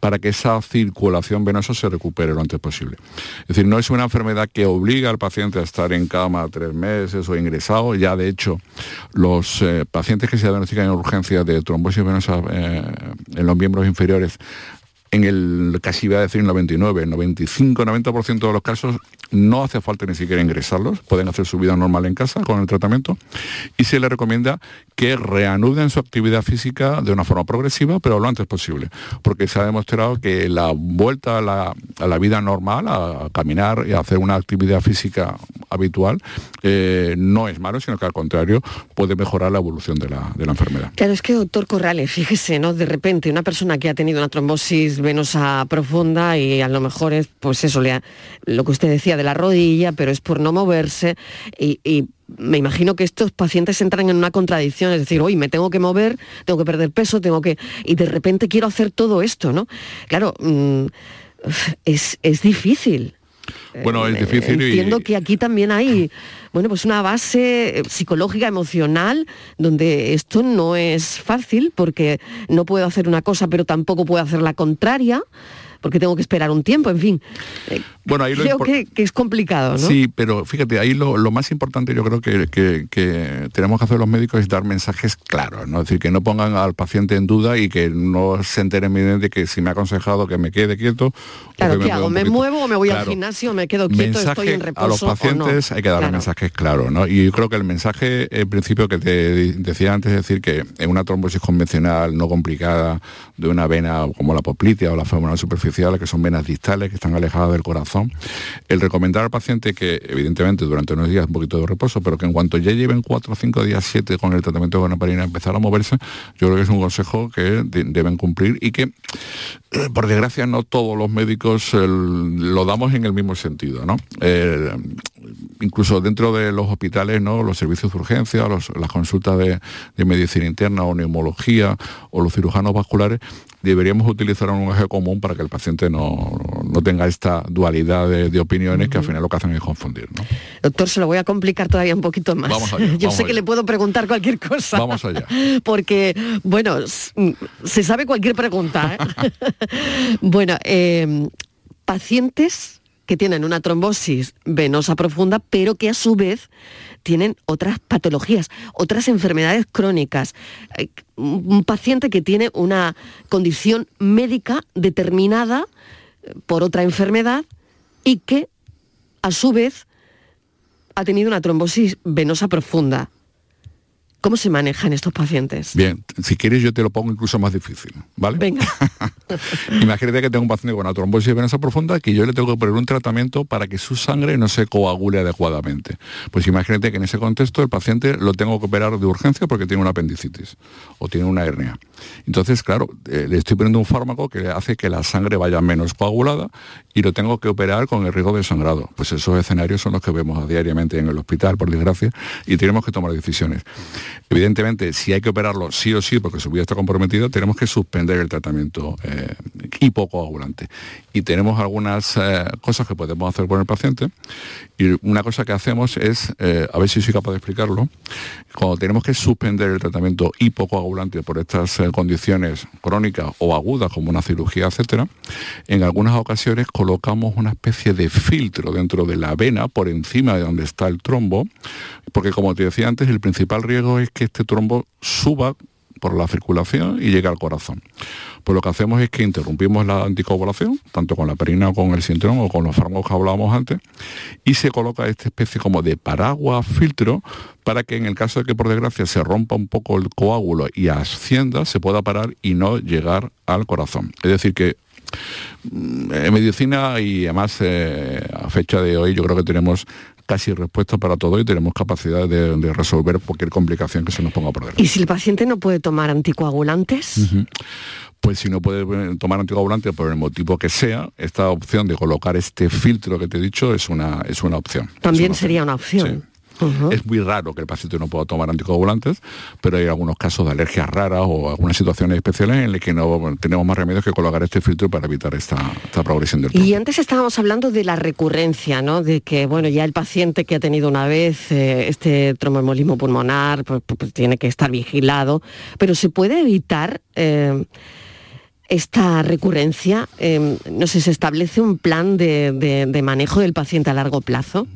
[0.00, 2.96] para que esa circulación venosa se recupere lo antes posible.
[3.42, 6.74] Es decir, no es una enfermedad que obliga al paciente a estar en cama tres
[6.74, 7.94] meses o ingresado.
[7.94, 8.60] Ya, de hecho,
[9.12, 12.82] los eh, pacientes que se diagnostican en urgencias de trombosis venosa eh,
[13.34, 14.38] en los miembros inferiores,
[15.10, 18.96] en el, casi iba a decir 99, 95, 90% de los casos
[19.30, 22.66] no hace falta ni siquiera ingresarlos, pueden hacer su vida normal en casa con el
[22.66, 23.18] tratamiento
[23.76, 24.60] y se les recomienda
[24.94, 28.88] que reanuden su actividad física de una forma progresiva, pero lo antes posible,
[29.22, 33.84] porque se ha demostrado que la vuelta a la, a la vida normal, a caminar
[33.86, 35.36] y a hacer una actividad física
[35.70, 36.18] habitual,
[36.62, 38.62] eh, no es malo, sino que al contrario
[38.94, 40.92] puede mejorar la evolución de la, de la enfermedad.
[40.94, 42.72] Claro, es que doctor Corrales, fíjese, ¿no?
[42.72, 47.12] De repente una persona que ha tenido una trombosis venosa profunda y a lo mejor
[47.12, 48.00] es, pues eso, le
[48.44, 51.16] lo que usted decía de la rodilla, pero es por no moverse
[51.58, 55.48] y, y me imagino que estos pacientes entran en una contradicción, es decir, hoy me
[55.48, 57.56] tengo que mover, tengo que perder peso, tengo que...
[57.84, 59.68] y de repente quiero hacer todo esto, ¿no?
[60.08, 60.86] Claro, mm,
[61.84, 63.15] es, es difícil.
[63.82, 66.10] Bueno, es Eh, difícil y- Entiendo que aquí también hay,
[66.52, 69.26] bueno, pues una base eh, psicológica, emocional,
[69.58, 74.42] donde esto no es fácil porque no puedo hacer una cosa, pero tampoco puedo hacer
[74.42, 75.22] la contraria,
[75.80, 77.22] porque tengo que esperar un tiempo, en fin.
[77.68, 79.78] Eh, Bueno, ahí creo que, que es complicado, ¿no?
[79.78, 83.84] Sí, pero fíjate, ahí lo, lo más importante yo creo que, que- que tenemos que
[83.84, 85.80] hacer los médicos es dar mensajes claros, ¿no?
[85.80, 88.86] Es decir, que no pongan al paciente en duda y que no se enteren
[89.20, 91.06] de que si me ha aconsejado que me quede quieto.
[91.06, 91.12] o
[91.56, 92.10] Claro, que me ¿qué hago?
[92.10, 95.00] ¿Me muevo o me voy al gimnasio, me quedo quieto, estoy en reposo a los
[95.00, 95.76] pacientes no?
[95.76, 96.12] hay que Claro.
[96.12, 97.06] mensajes claros, ¿no?
[97.06, 100.64] Y yo creo que el mensaje, en principio, que te decía antes, es decir, que
[100.78, 103.00] en una trombosis convencional, no complicada,
[103.36, 106.94] de una vena como la poplitea o la femoral superficial, que son venas distales, que
[106.96, 108.12] están alejadas del corazón,
[108.68, 112.26] el recomendar al paciente que, evidentemente, durante unos días un poquito de reposo, pero que
[112.26, 115.58] en cuanto ya lleven cuatro, cinco días, siete con el tratamiento con heparina, empezar a
[115.58, 115.96] moverse,
[116.38, 120.46] yo creo que es un consejo que de- deben cumplir y que, eh, por desgracia,
[120.46, 123.96] no todos los médicos eh, lo damos en el mismo sentido, ¿no?
[124.20, 124.70] Eh,
[125.60, 127.42] incluso dentro de los hospitales, ¿no?
[127.42, 129.58] Los servicios de urgencia, los- las consultas de,
[129.96, 131.76] de medicina interna o neumología
[132.10, 133.20] o los cirujanos vasculares,
[133.62, 138.28] deberíamos utilizar un eje común para que el paciente no, no tenga esta dualidad de,
[138.28, 140.22] de opiniones que al final lo que hacen es confundir, ¿no?
[140.62, 142.50] Doctor, se lo voy a complicar todavía un poquito más.
[142.50, 144.78] Vamos allá, Yo vamos sé que le puedo preguntar cualquier cosa.
[144.78, 145.26] Vamos allá.
[145.64, 148.98] Porque, bueno, se sabe cualquier pregunta.
[148.98, 149.30] ¿eh?
[150.20, 151.28] bueno, eh,
[151.86, 156.50] pacientes que tienen una trombosis venosa profunda, pero que a su vez
[157.06, 160.34] tienen otras patologías, otras enfermedades crónicas.
[160.76, 162.96] Eh, Un paciente que tiene una
[163.28, 165.66] condición médica determinada
[166.24, 167.44] eh, por otra enfermedad
[168.02, 168.48] y que
[169.22, 169.86] a su vez
[170.96, 173.08] ha tenido una trombosis venosa profunda.
[174.26, 175.76] ¿Cómo se manejan estos pacientes?
[175.76, 178.38] Bien, si quieres yo te lo pongo incluso más difícil, ¿vale?
[178.38, 178.66] Venga.
[179.80, 182.58] Imagínate que tengo un paciente con una trombosis venosa profunda que yo le tengo que
[182.58, 185.96] poner un tratamiento para que su sangre no se coagule adecuadamente.
[186.32, 189.64] Pues imagínate que en ese contexto el paciente lo tengo que operar de urgencia porque
[189.64, 190.56] tiene una apendicitis
[190.98, 191.78] o tiene una hernia.
[192.26, 195.94] Entonces, claro, eh, le estoy poniendo un fármaco que hace que la sangre vaya menos
[195.94, 196.48] coagulada
[196.94, 198.90] y lo tengo que operar con el riesgo de sangrado.
[198.96, 202.10] Pues esos escenarios son los que vemos diariamente en el hospital, por desgracia,
[202.44, 203.62] y tenemos que tomar decisiones.
[204.30, 207.66] Evidentemente, si hay que operarlo sí o sí porque su vida está comprometida, tenemos que
[207.66, 209.34] suspender el tratamiento eh, eh,
[209.80, 210.68] hipocoagulante.
[211.12, 214.08] Y tenemos algunas eh, cosas que podemos hacer con el paciente.
[214.78, 217.88] Y una cosa que hacemos es, eh, a ver si soy capaz de explicarlo,
[218.54, 224.22] cuando tenemos que suspender el tratamiento hipocoagulante por estas condiciones crónicas o agudas, como una
[224.22, 225.08] cirugía, etcétera,
[225.66, 230.40] en algunas ocasiones colocamos una especie de filtro dentro de la vena por encima de
[230.40, 231.46] donde está el trombo,
[232.12, 235.54] porque como te decía antes, el principal riesgo es que este trombo suba
[236.00, 237.82] por la circulación y llegue al corazón.
[238.44, 241.92] Pues lo que hacemos es que interrumpimos la anticoagulación, tanto con la perina o con
[241.92, 243.78] el síndrome o con los fármacos que hablábamos antes,
[244.44, 247.22] y se coloca esta especie como de paraguas filtro
[247.64, 250.68] para que en el caso de que por desgracia se rompa un poco el coágulo
[250.74, 254.12] y ascienda, se pueda parar y no llegar al corazón.
[254.22, 254.76] Es decir, que
[255.64, 259.86] mm, en medicina y además eh, a fecha de hoy yo creo que tenemos
[260.26, 264.52] casi respuesta para todo y tenemos capacidad de, resolver cualquier complicación que se nos ponga
[264.52, 264.82] por delante.
[264.82, 267.30] ¿Y si el paciente no puede tomar anticoagulantes?
[268.20, 271.94] pues si no puede eh, tomar anticoagulantes por el motivo que sea, esta opción de
[271.94, 274.90] colocar este filtro que te he dicho es una, es una opción.
[275.00, 276.24] También sería una opción.
[276.90, 279.20] Es muy raro que el paciente no pueda tomar anticoagulantes,
[279.60, 283.36] pero hay algunos casos de alergias raras o algunas situaciones especiales en las que no
[283.40, 285.56] tenemos más remedios que colocar este filtro para evitar esta,
[286.04, 289.02] progresión del Y antes estábamos hablando de la recurrencia, ¿no?
[289.02, 293.64] De que, bueno, ya el paciente que ha tenido una vez eh, este tromboembolismo pulmonar
[293.64, 295.42] pues, pues, pues, tiene que estar vigilado,
[295.78, 297.00] pero se puede evitar...
[297.14, 297.64] Eh,
[298.68, 304.20] esta recurrencia, eh, no sé, se establece un plan de manejo del paciente a largo
[304.20, 304.66] plazo.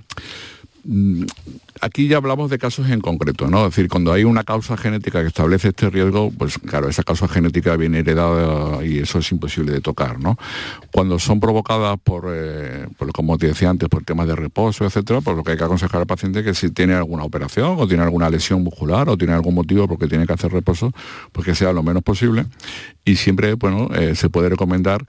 [1.82, 3.60] Aquí ya hablamos de casos en concreto, ¿no?
[3.66, 7.26] Es decir, cuando hay una causa genética que establece este riesgo, pues claro, esa causa
[7.26, 10.36] genética viene heredada y eso es imposible de tocar, ¿no?
[10.92, 15.34] Cuando son provocadas por, eh, como te decía antes, por temas de reposo, etcétera, pues
[15.36, 18.02] lo que hay que aconsejar al paciente es que si tiene alguna operación o tiene
[18.02, 20.92] alguna lesión muscular o tiene algún motivo porque tiene que hacer reposo,
[21.32, 22.44] pues que sea lo menos posible.
[23.06, 25.06] Y siempre, bueno, eh, se puede recomendar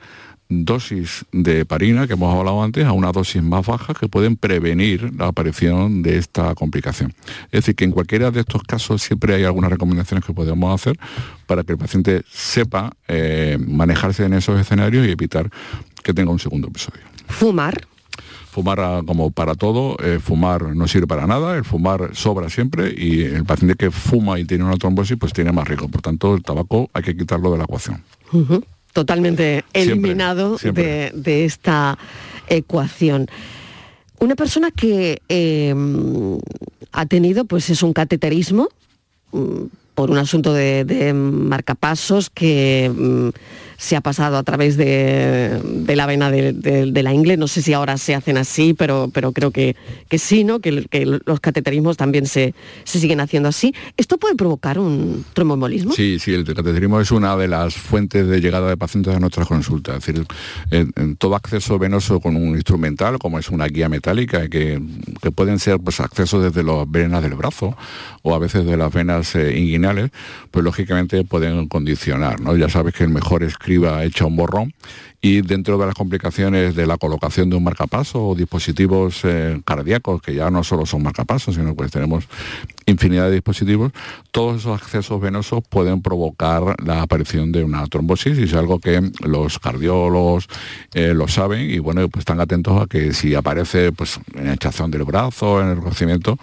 [0.52, 5.14] dosis de parina que hemos hablado antes a una dosis más baja que pueden prevenir
[5.18, 7.14] la aparición de esta complicación.
[7.46, 11.00] Es decir, que en cualquiera de estos casos siempre hay algunas recomendaciones que podemos hacer
[11.48, 15.50] para que el paciente sepa eh, manejarse en esos escenarios y evitar
[16.04, 17.02] que tenga un segundo episodio.
[17.28, 17.88] Fumar.
[18.52, 22.94] Fumar ah, como para todo, eh, fumar no sirve para nada, el fumar sobra siempre
[22.96, 25.88] y el paciente que fuma y tiene una trombosis pues tiene más riesgo.
[25.88, 28.04] Por tanto, el tabaco hay que quitarlo de la ecuación
[28.94, 31.98] totalmente eliminado De, esta
[32.48, 33.28] ecuación.
[34.20, 35.74] Una persona que eh,
[36.92, 38.70] ha tenido, pues es un cateterismo
[39.32, 39.64] mm,
[39.96, 43.30] por un asunto de, marcapasos que mm,
[43.82, 47.36] se ha pasado a través de, la vena de, la ingle.
[47.36, 49.76] No sé si ahora se hacen así, pero, pero creo que,
[50.08, 50.60] que sí, ¿no?
[50.60, 50.86] Que,
[51.26, 52.54] los cateterismos también se,
[52.84, 53.74] siguen haciendo así.
[53.98, 55.94] ¿Esto puede provocar un tromboembolismo?
[55.94, 59.48] Sí, sí, el cateterismo es una de las fuentes de llegada de pacientes a nuestras
[59.48, 59.96] consultas.
[59.96, 60.28] Es decir,
[60.70, 64.80] en, todo acceso venoso con un instrumental, como es una guía metálica, que,
[65.34, 67.76] pueden ser pues, accesos desde las venas del brazo
[68.22, 70.12] o a veces de las venas eh, inguinales,
[70.52, 72.40] pues lógicamente pueden condicionar.
[72.42, 72.56] ¿no?
[72.56, 74.74] Ya sabes que el mejor es iba hecha un borrón
[75.22, 80.20] y dentro de las complicaciones de la colocación de un marcapaso o dispositivos eh, cardíacos,
[80.22, 82.28] que ya no solo son marcapasos, sino que tenemos
[82.88, 83.92] infinidad de dispositivos,
[84.32, 89.12] todos esos accesos venosos pueden provocar la aparición de una trombosis y es algo que
[89.22, 90.48] los cardiólogos
[90.96, 94.90] eh, lo saben y bueno, pues están atentos a que si aparece pues en hinchazón
[94.90, 96.38] del brazo, en el conocimiento,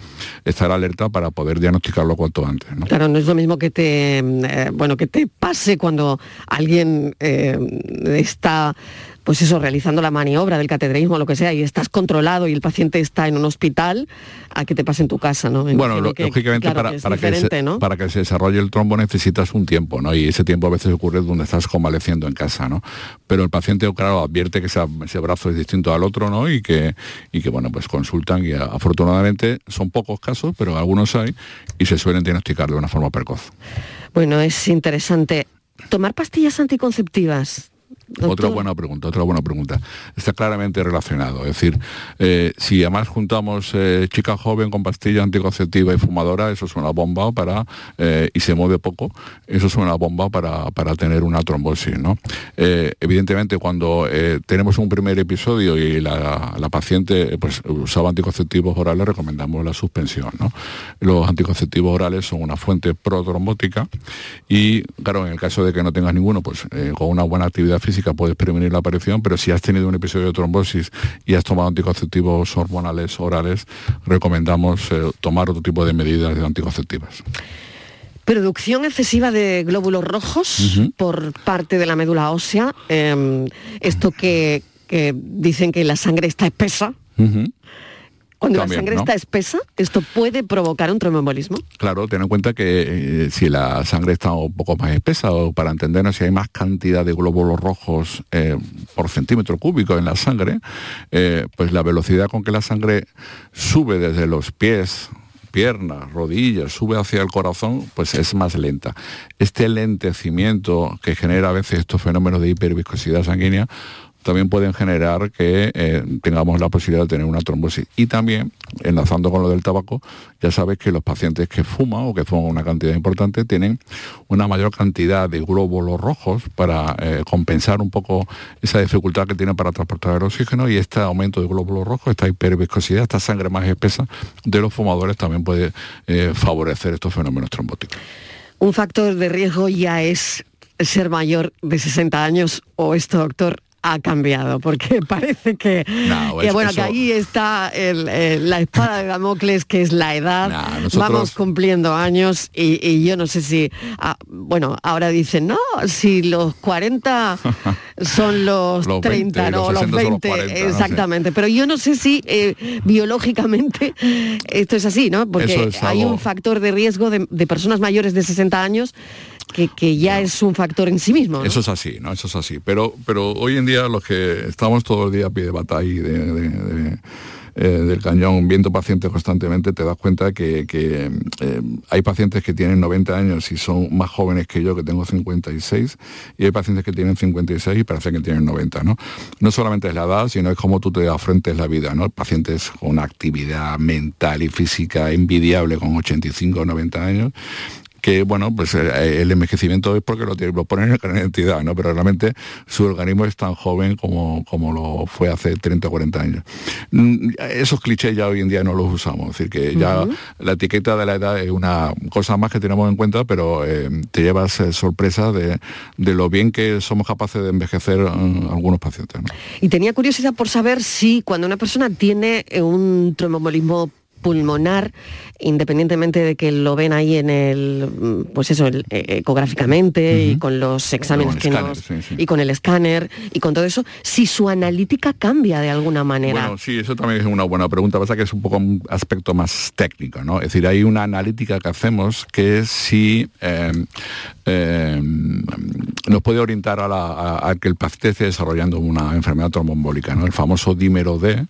[0.45, 2.69] estar alerta para poder diagnosticarlo cuanto antes.
[2.87, 8.75] Claro, no es lo mismo que te, eh, bueno, que te pase cuando alguien está
[9.29, 12.53] pues eso, realizando la maniobra del cateterismo o lo que sea, y estás controlado y
[12.53, 14.07] el paciente está en un hospital,
[14.49, 15.65] a que te pase en tu casa, ¿no?
[15.65, 20.15] bueno, lógicamente para, que se, para que se desarrolle el trombo necesitas un tiempo, ¿no?
[20.15, 22.81] Y ese tiempo a veces ocurre donde estás convaleciendo en casa, ¿no?
[23.27, 26.49] Pero el paciente, claro, advierte que ese brazo es distinto al otro, ¿no?
[26.49, 26.95] Y que,
[27.31, 31.35] y que bueno, pues consultan y afortunadamente son pocos casos, pero algunos hay
[31.77, 33.51] y se suelen diagnosticar de una forma precoz.
[34.11, 35.45] Bueno, es interesante.
[35.87, 37.71] Tomar pastillas anticonceptivas
[38.21, 39.79] otra buena pregunta, otra buena pregunta.
[40.15, 41.41] Está claramente relacionado.
[41.41, 41.77] Es decir,
[42.17, 46.89] eh, si además juntamos eh, chica joven con pastilla anticonceptiva y fumadora, eso es una
[46.89, 47.65] bomba para,
[47.97, 49.11] eh, y se mueve poco,
[49.47, 51.97] eso es una bomba para, tener una trombosis.
[51.99, 52.17] ¿no?
[52.57, 54.07] evidentemente, cuando
[54.45, 60.31] tenemos un primer episodio y la, paciente pues, usaba anticonceptivos orales, recomendamos la suspensión.
[60.39, 60.51] ¿no?
[60.99, 63.87] Los anticonceptivos orales son una fuente protrombótica
[64.47, 67.79] y, claro, en el caso de que no tengas ninguno, pues con una buena actividad
[67.79, 70.91] física puedes prevenir la aparición, pero si has tenido un episodio de trombosis
[71.25, 73.65] y has tomado anticonceptivos hormonales orales,
[74.05, 77.23] recomendamos eh, tomar otro tipo de medidas de anticonceptivas.
[78.25, 82.75] Producción excesiva de glóbulos rojos por parte de la médula ósea.
[82.87, 83.47] em,
[83.79, 86.93] esto que, que dicen que la sangre está espesa.
[88.39, 89.01] Cuando También, la sangre ¿no?
[89.01, 91.57] está espesa, esto puede provocar un tromboembolismo.
[91.77, 95.51] Claro, ten en cuenta que eh, si la sangre está un poco más espesa o
[95.51, 98.57] para entendernos si hay más cantidad de glóbulos rojos eh,
[98.95, 100.59] por centímetro cúbico en la sangre,
[101.11, 103.05] eh, pues la velocidad con que la sangre
[103.51, 105.09] sube desde los pies
[105.51, 108.95] piernas, rodillas, sube hacia el corazón, pues es más lenta.
[109.39, 113.67] Este lentecimiento que genera a veces estos fenómenos de hiperviscosidad sanguínea
[114.23, 117.85] también pueden generar que eh, tengamos la posibilidad de tener una trombosis.
[117.95, 118.51] Y también,
[118.83, 120.01] enlazando con lo del tabaco,
[120.41, 123.79] ya sabes que los pacientes que fuman o que fuman una cantidad importante tienen
[124.27, 128.27] una mayor cantidad de glóbulos rojos para eh, compensar un poco
[128.61, 132.27] esa dificultad que tienen para transportar el oxígeno y este aumento de glóbulos rojos, esta
[132.27, 134.05] hiperviscosidad, esta sangre más espesa
[134.43, 135.71] de los fumadores también puede
[136.07, 137.97] eh, favorecer estos fenómenos trombóticos.
[138.59, 140.43] Un factor de riesgo ya es
[140.79, 146.47] ser mayor de 60 años o esto, doctor, ha cambiado, porque parece que, No, que
[146.47, 150.49] es- bueno, que ahí está el- el- la espada de Damocles, que es la edad.
[150.49, 155.47] No, nosotros- Vamos cumpliendo años y, y yo no sé si, ah, bueno, ahora dicen,
[155.47, 155.57] no,
[155.87, 157.37] si los 40
[158.01, 160.67] son los, Los 30, 20, no, los los 60 son los 20, 40, no sé.
[160.69, 161.31] exactamente.
[161.31, 162.55] Pero yo no sé si eh,
[162.85, 163.93] biológicamente
[164.51, 165.29] esto es así, ¿no?
[165.29, 168.93] Porque es hay algo- un factor de riesgo de, de personas mayores de 60 años
[169.53, 171.39] que, que ya es un factor en sí mismo.
[171.39, 171.43] ¿no?
[171.45, 172.11] Eso es así, ¿no?
[172.13, 172.59] Eso es así.
[172.63, 175.99] Pero, pero hoy en los que estamos todo el día a pie de batalla y
[177.61, 182.79] eh, del cañón viendo pacientes constantemente, te das cuenta que, eh, hay pacientes que tienen
[182.79, 185.97] 90 años y son más jóvenes que yo, que tengo 56,
[186.37, 188.95] y hay pacientes que tienen 56 y parece que tienen 90, ¿no?
[189.41, 192.09] No solamente es la edad, sino es cómo tú te afrontes la vida, ¿no?
[192.09, 197.33] Pacientes con una actividad mental y física envidiable con 85 o 90 años,
[198.09, 201.61] que bueno, pues eh, el envejecimiento es porque lo, tiene- lo ponen en la identidad,
[201.63, 201.75] ¿no?
[201.75, 202.33] Pero realmente
[202.67, 206.43] su organismo es tan joven como, como lo fue hace 30 o 40 años.
[206.91, 210.05] Mm, Esos clichés ya hoy en día no los usamos, es decir, que ya
[210.39, 213.89] la etiqueta de la edad es una cosa más que tenemos en cuenta, pero eh,
[214.11, 215.59] te llevas eh, sorpresa de,
[215.97, 219.21] de lo bien que somos capaces de envejecer eh, algunos pacientes.
[219.21, 219.27] ¿no?
[219.61, 223.89] Y tenía curiosidad por saber si cuando una persona tiene eh, un tromboembolismo
[224.21, 224.91] pulmonar,
[225.39, 230.59] independientemente de que lo ven ahí en el, pues eso, el- eh, ecográficamente y con
[230.59, 232.15] los exámenes que escáner, nos, sí, sí.
[232.17, 236.41] y con el escáner y con todo eso, si su analítica cambia de alguna manera.
[236.41, 237.97] Bueno, sí, eso también es una buena pregunta.
[237.99, 240.37] Pasa que es un poco un aspecto más técnico, ¿no?
[240.41, 243.71] Es decir, hay una analítica que hacemos que es si eh,
[244.45, 249.49] eh, nos puede orientar a, la- a- a que el paciente esté desarrollando una enfermedad
[249.49, 250.25] tromboembólica, ¿no?
[250.25, 251.45] El famoso dímero D,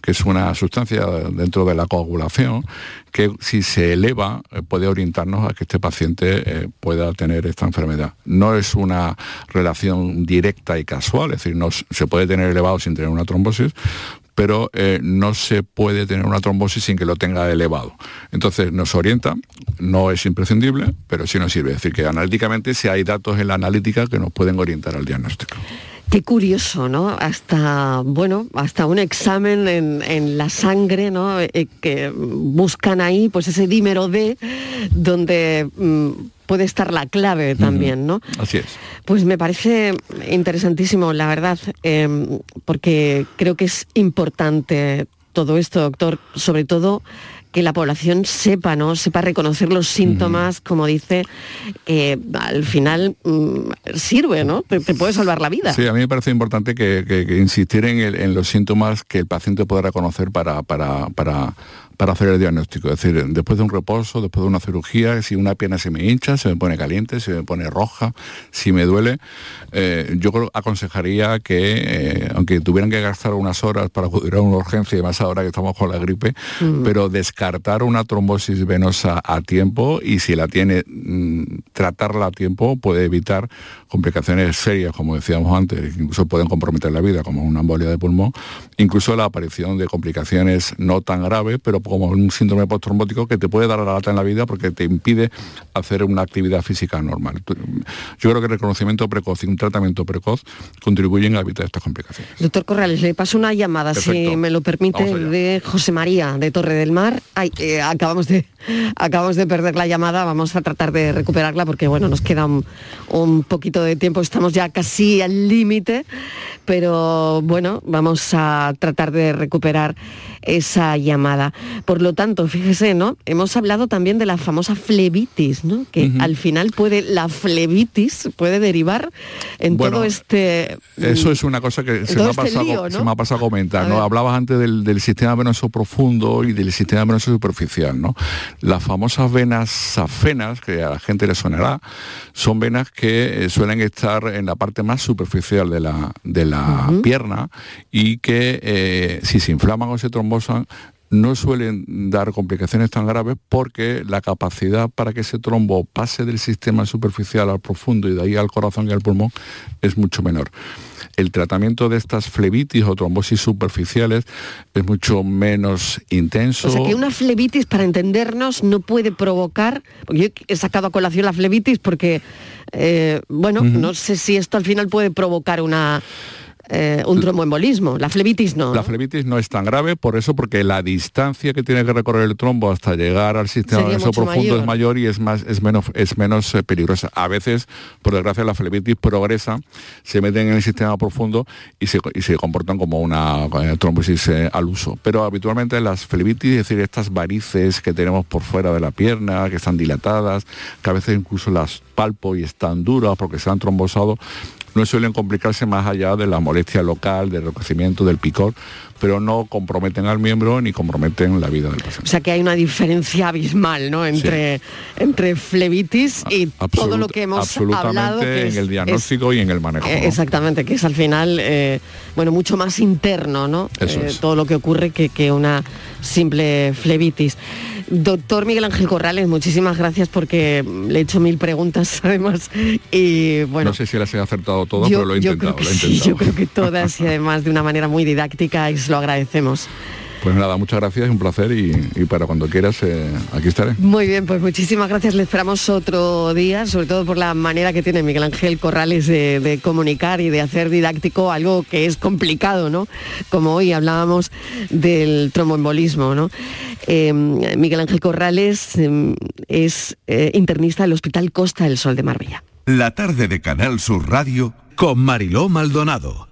[0.00, 2.11] que es una sustancia dentro de la coagulación
[3.10, 7.66] que si se eleva eh, puede orientarnos a que este paciente eh, pueda tener esta
[7.66, 8.14] enfermedad.
[8.24, 9.16] No es una
[9.48, 13.72] relación directa y casual, es decir, no se puede tener elevado sin tener una trombosis,
[14.34, 17.94] pero eh, no se puede tener una trombosis sin que lo tenga elevado.
[18.30, 19.34] Entonces nos orienta,
[19.78, 21.70] no es imprescindible, pero sí nos sirve.
[21.70, 25.04] Es decir, que analíticamente si hay datos en la analítica que nos pueden orientar al
[25.04, 25.56] diagnóstico.
[26.12, 27.08] Qué curioso, ¿no?
[27.08, 31.40] Hasta, bueno, hasta un examen en, en la sangre, ¿no?
[31.40, 34.36] Eh, que buscan ahí, pues ese dímero D,
[34.90, 36.10] donde mm,
[36.44, 38.20] puede estar la clave también, ¿no?
[38.38, 38.66] Así es.
[39.06, 39.94] Pues me parece
[40.30, 42.06] interesantísimo, la verdad, eh,
[42.66, 47.02] porque creo que es importante todo esto, doctor, sobre todo
[47.52, 48.96] que la población sepa, ¿no?
[48.96, 51.24] Sepa reconocer los síntomas, como dice,
[51.84, 54.62] que al final mm, sirve, ¿no?
[54.62, 55.72] Te, te puede salvar la vida.
[55.74, 59.04] Sí, a mí me parece importante que, que- que insistir en, el- en los síntomas
[59.04, 61.54] que el paciente pueda reconocer para, para, para,
[62.02, 62.90] para hacer el diagnóstico.
[62.90, 66.02] Es decir, después de un reposo, después de una cirugía, si una pierna se me
[66.02, 68.12] hincha, se me pone caliente, se me pone roja,
[68.50, 69.18] si me duele,
[69.70, 74.56] eh, yo aconsejaría que, eh, aunque tuvieran que gastar unas horas para acudir a una
[74.56, 76.34] urgencia, y más ahora que estamos con la gripe,
[76.82, 82.74] pero descartar una trombosis venosa a tiempo y si la tiene, mm, tratarla a tiempo
[82.74, 83.48] puede evitar
[83.86, 87.96] complicaciones serias, como decíamos antes, que incluso pueden comprometer la vida, como una embolia de
[87.96, 88.32] pulmón,
[88.76, 93.50] incluso la aparición de complicaciones no tan graves, pero como un síndrome postrombótico que te
[93.50, 95.30] puede dar la lata en la vida porque te impide
[95.74, 97.42] hacer una actividad física normal.
[98.18, 100.40] Yo creo que el reconocimiento precoz y un tratamiento precoz
[100.82, 102.32] contribuyen a evitar estas complicaciones.
[102.38, 106.72] Doctor Corrales, le paso una llamada, si me lo permite, de José María, de Torre
[106.72, 107.22] del Mar.
[107.34, 108.46] Ay, eh, acabamos, de,
[108.96, 112.64] acabamos de perder la llamada, vamos a tratar de recuperarla porque bueno, nos queda un,
[113.10, 116.06] un poquito de tiempo, estamos ya casi al límite,
[116.64, 119.94] pero bueno, vamos a tratar de recuperar
[120.42, 121.52] esa llamada.
[121.84, 123.16] Por lo tanto, fíjese, ¿no?
[123.26, 125.86] Hemos hablado también de la famosa flebitis, ¿no?
[125.90, 129.10] Que al final puede, la flebitis puede derivar
[129.58, 130.78] en todo este...
[130.96, 133.40] Eso es una cosa que se me, ha este pasado, se me, ha pasado, a
[133.40, 134.02] comentar, ¿no?
[134.02, 138.14] Hablabas antes del, sistema venoso profundo y del sistema venoso superficial, ¿no?
[138.60, 141.80] Las famosas venas safenas, que a la gente le sonará,
[142.32, 146.90] son venas que eh, suelen estar en la parte más superficial de la, de la
[147.02, 147.48] pierna
[147.90, 150.66] y que eh, si se inflaman o se trombosan
[151.12, 156.38] no suelen dar complicaciones tan graves porque la capacidad para que ese trombo pase del
[156.38, 159.30] sistema superficial al profundo y de ahí al corazón y al pulmón
[159.82, 160.50] es mucho menor.
[161.18, 164.24] El tratamiento de estas flebitis o trombosis superficiales
[164.72, 166.68] es mucho menos intenso.
[166.68, 170.90] O sea que una flebitis, para entendernos, no puede provocar, porque yo he sacado a
[170.90, 172.22] colación la flebitis porque,
[172.72, 176.02] eh, bueno, no sé si esto al final puede provocar una
[176.68, 177.98] eh, un tromboembolismo.
[177.98, 178.74] La flebitis no.
[178.74, 182.22] La flebitis no es tan grave, por eso, porque la distancia que tiene que recorrer
[182.22, 185.86] el trombo hasta llegar al sistema venoso profundo es mayor y es más, es menos,
[185.94, 187.10] es menos eh, peligrosa.
[187.14, 187.66] A veces,
[188.00, 189.58] por desgracia, la flebitis progresa,
[190.02, 191.46] se meten en el sistema profundo
[191.80, 192.00] y se,
[192.36, 194.98] comportan como una eh, trombosis al uso.
[195.02, 199.50] Pero habitualmente las flebitis, es decir, estas varices que tenemos por fuera de la pierna,
[199.50, 200.46] que están dilatadas,
[200.80, 204.16] que a veces incluso las palpo y están duras porque se han trombosado,
[204.74, 208.54] no suelen complicarse más allá de la molestia local, del enrojecimiento, del picor,
[209.02, 212.04] pero no comprometen al miembro ni comprometen la vida del paciente.
[212.04, 214.06] O sea que hay una diferencia abismal ¿no?
[214.06, 214.60] entre,
[214.96, 218.22] entre flebitis y todo lo que hemos hablado.
[218.22, 219.88] en el diagnóstico y en el manejo.
[219.88, 221.80] Eh, exactamente, que es al final eh,
[222.14, 223.70] bueno, mucho más interno, ¿no?
[223.80, 225.64] Eh, todo lo que ocurre que, que una
[226.00, 227.36] simple flebitis.
[227.88, 232.50] Doctor Miguel Ángel Corrales, muchísimas gracias porque le he hecho mil preguntas además
[232.90, 233.70] y bueno.
[233.70, 235.56] No sé si las he acertado todas, pero lo he intentado.
[235.58, 239.68] yo creo que todas y además de una manera muy didáctica se lo agradecemos.
[240.22, 243.74] Pues nada, muchas gracias, es un placer y, para cuando quieras eh, aquí estaré.
[243.78, 247.82] Muy bien, pues muchísimas gracias, le esperamos otro día, sobre todo por la manera que
[247.82, 252.86] tiene Miguel Ángel Corrales de, comunicar y de hacer didáctico algo que es complicado, ¿no?
[253.30, 254.30] Como hoy hablábamos
[254.70, 256.30] del tromboembolismo, ¿no?
[256.86, 259.16] Em, Miguel Ángel Corrales em,
[259.48, 262.44] es eh, internista del Hospital Costa del Sol de Marbella.
[262.66, 266.31] La tarde de Canal Sur Radio con Mariló Maldonado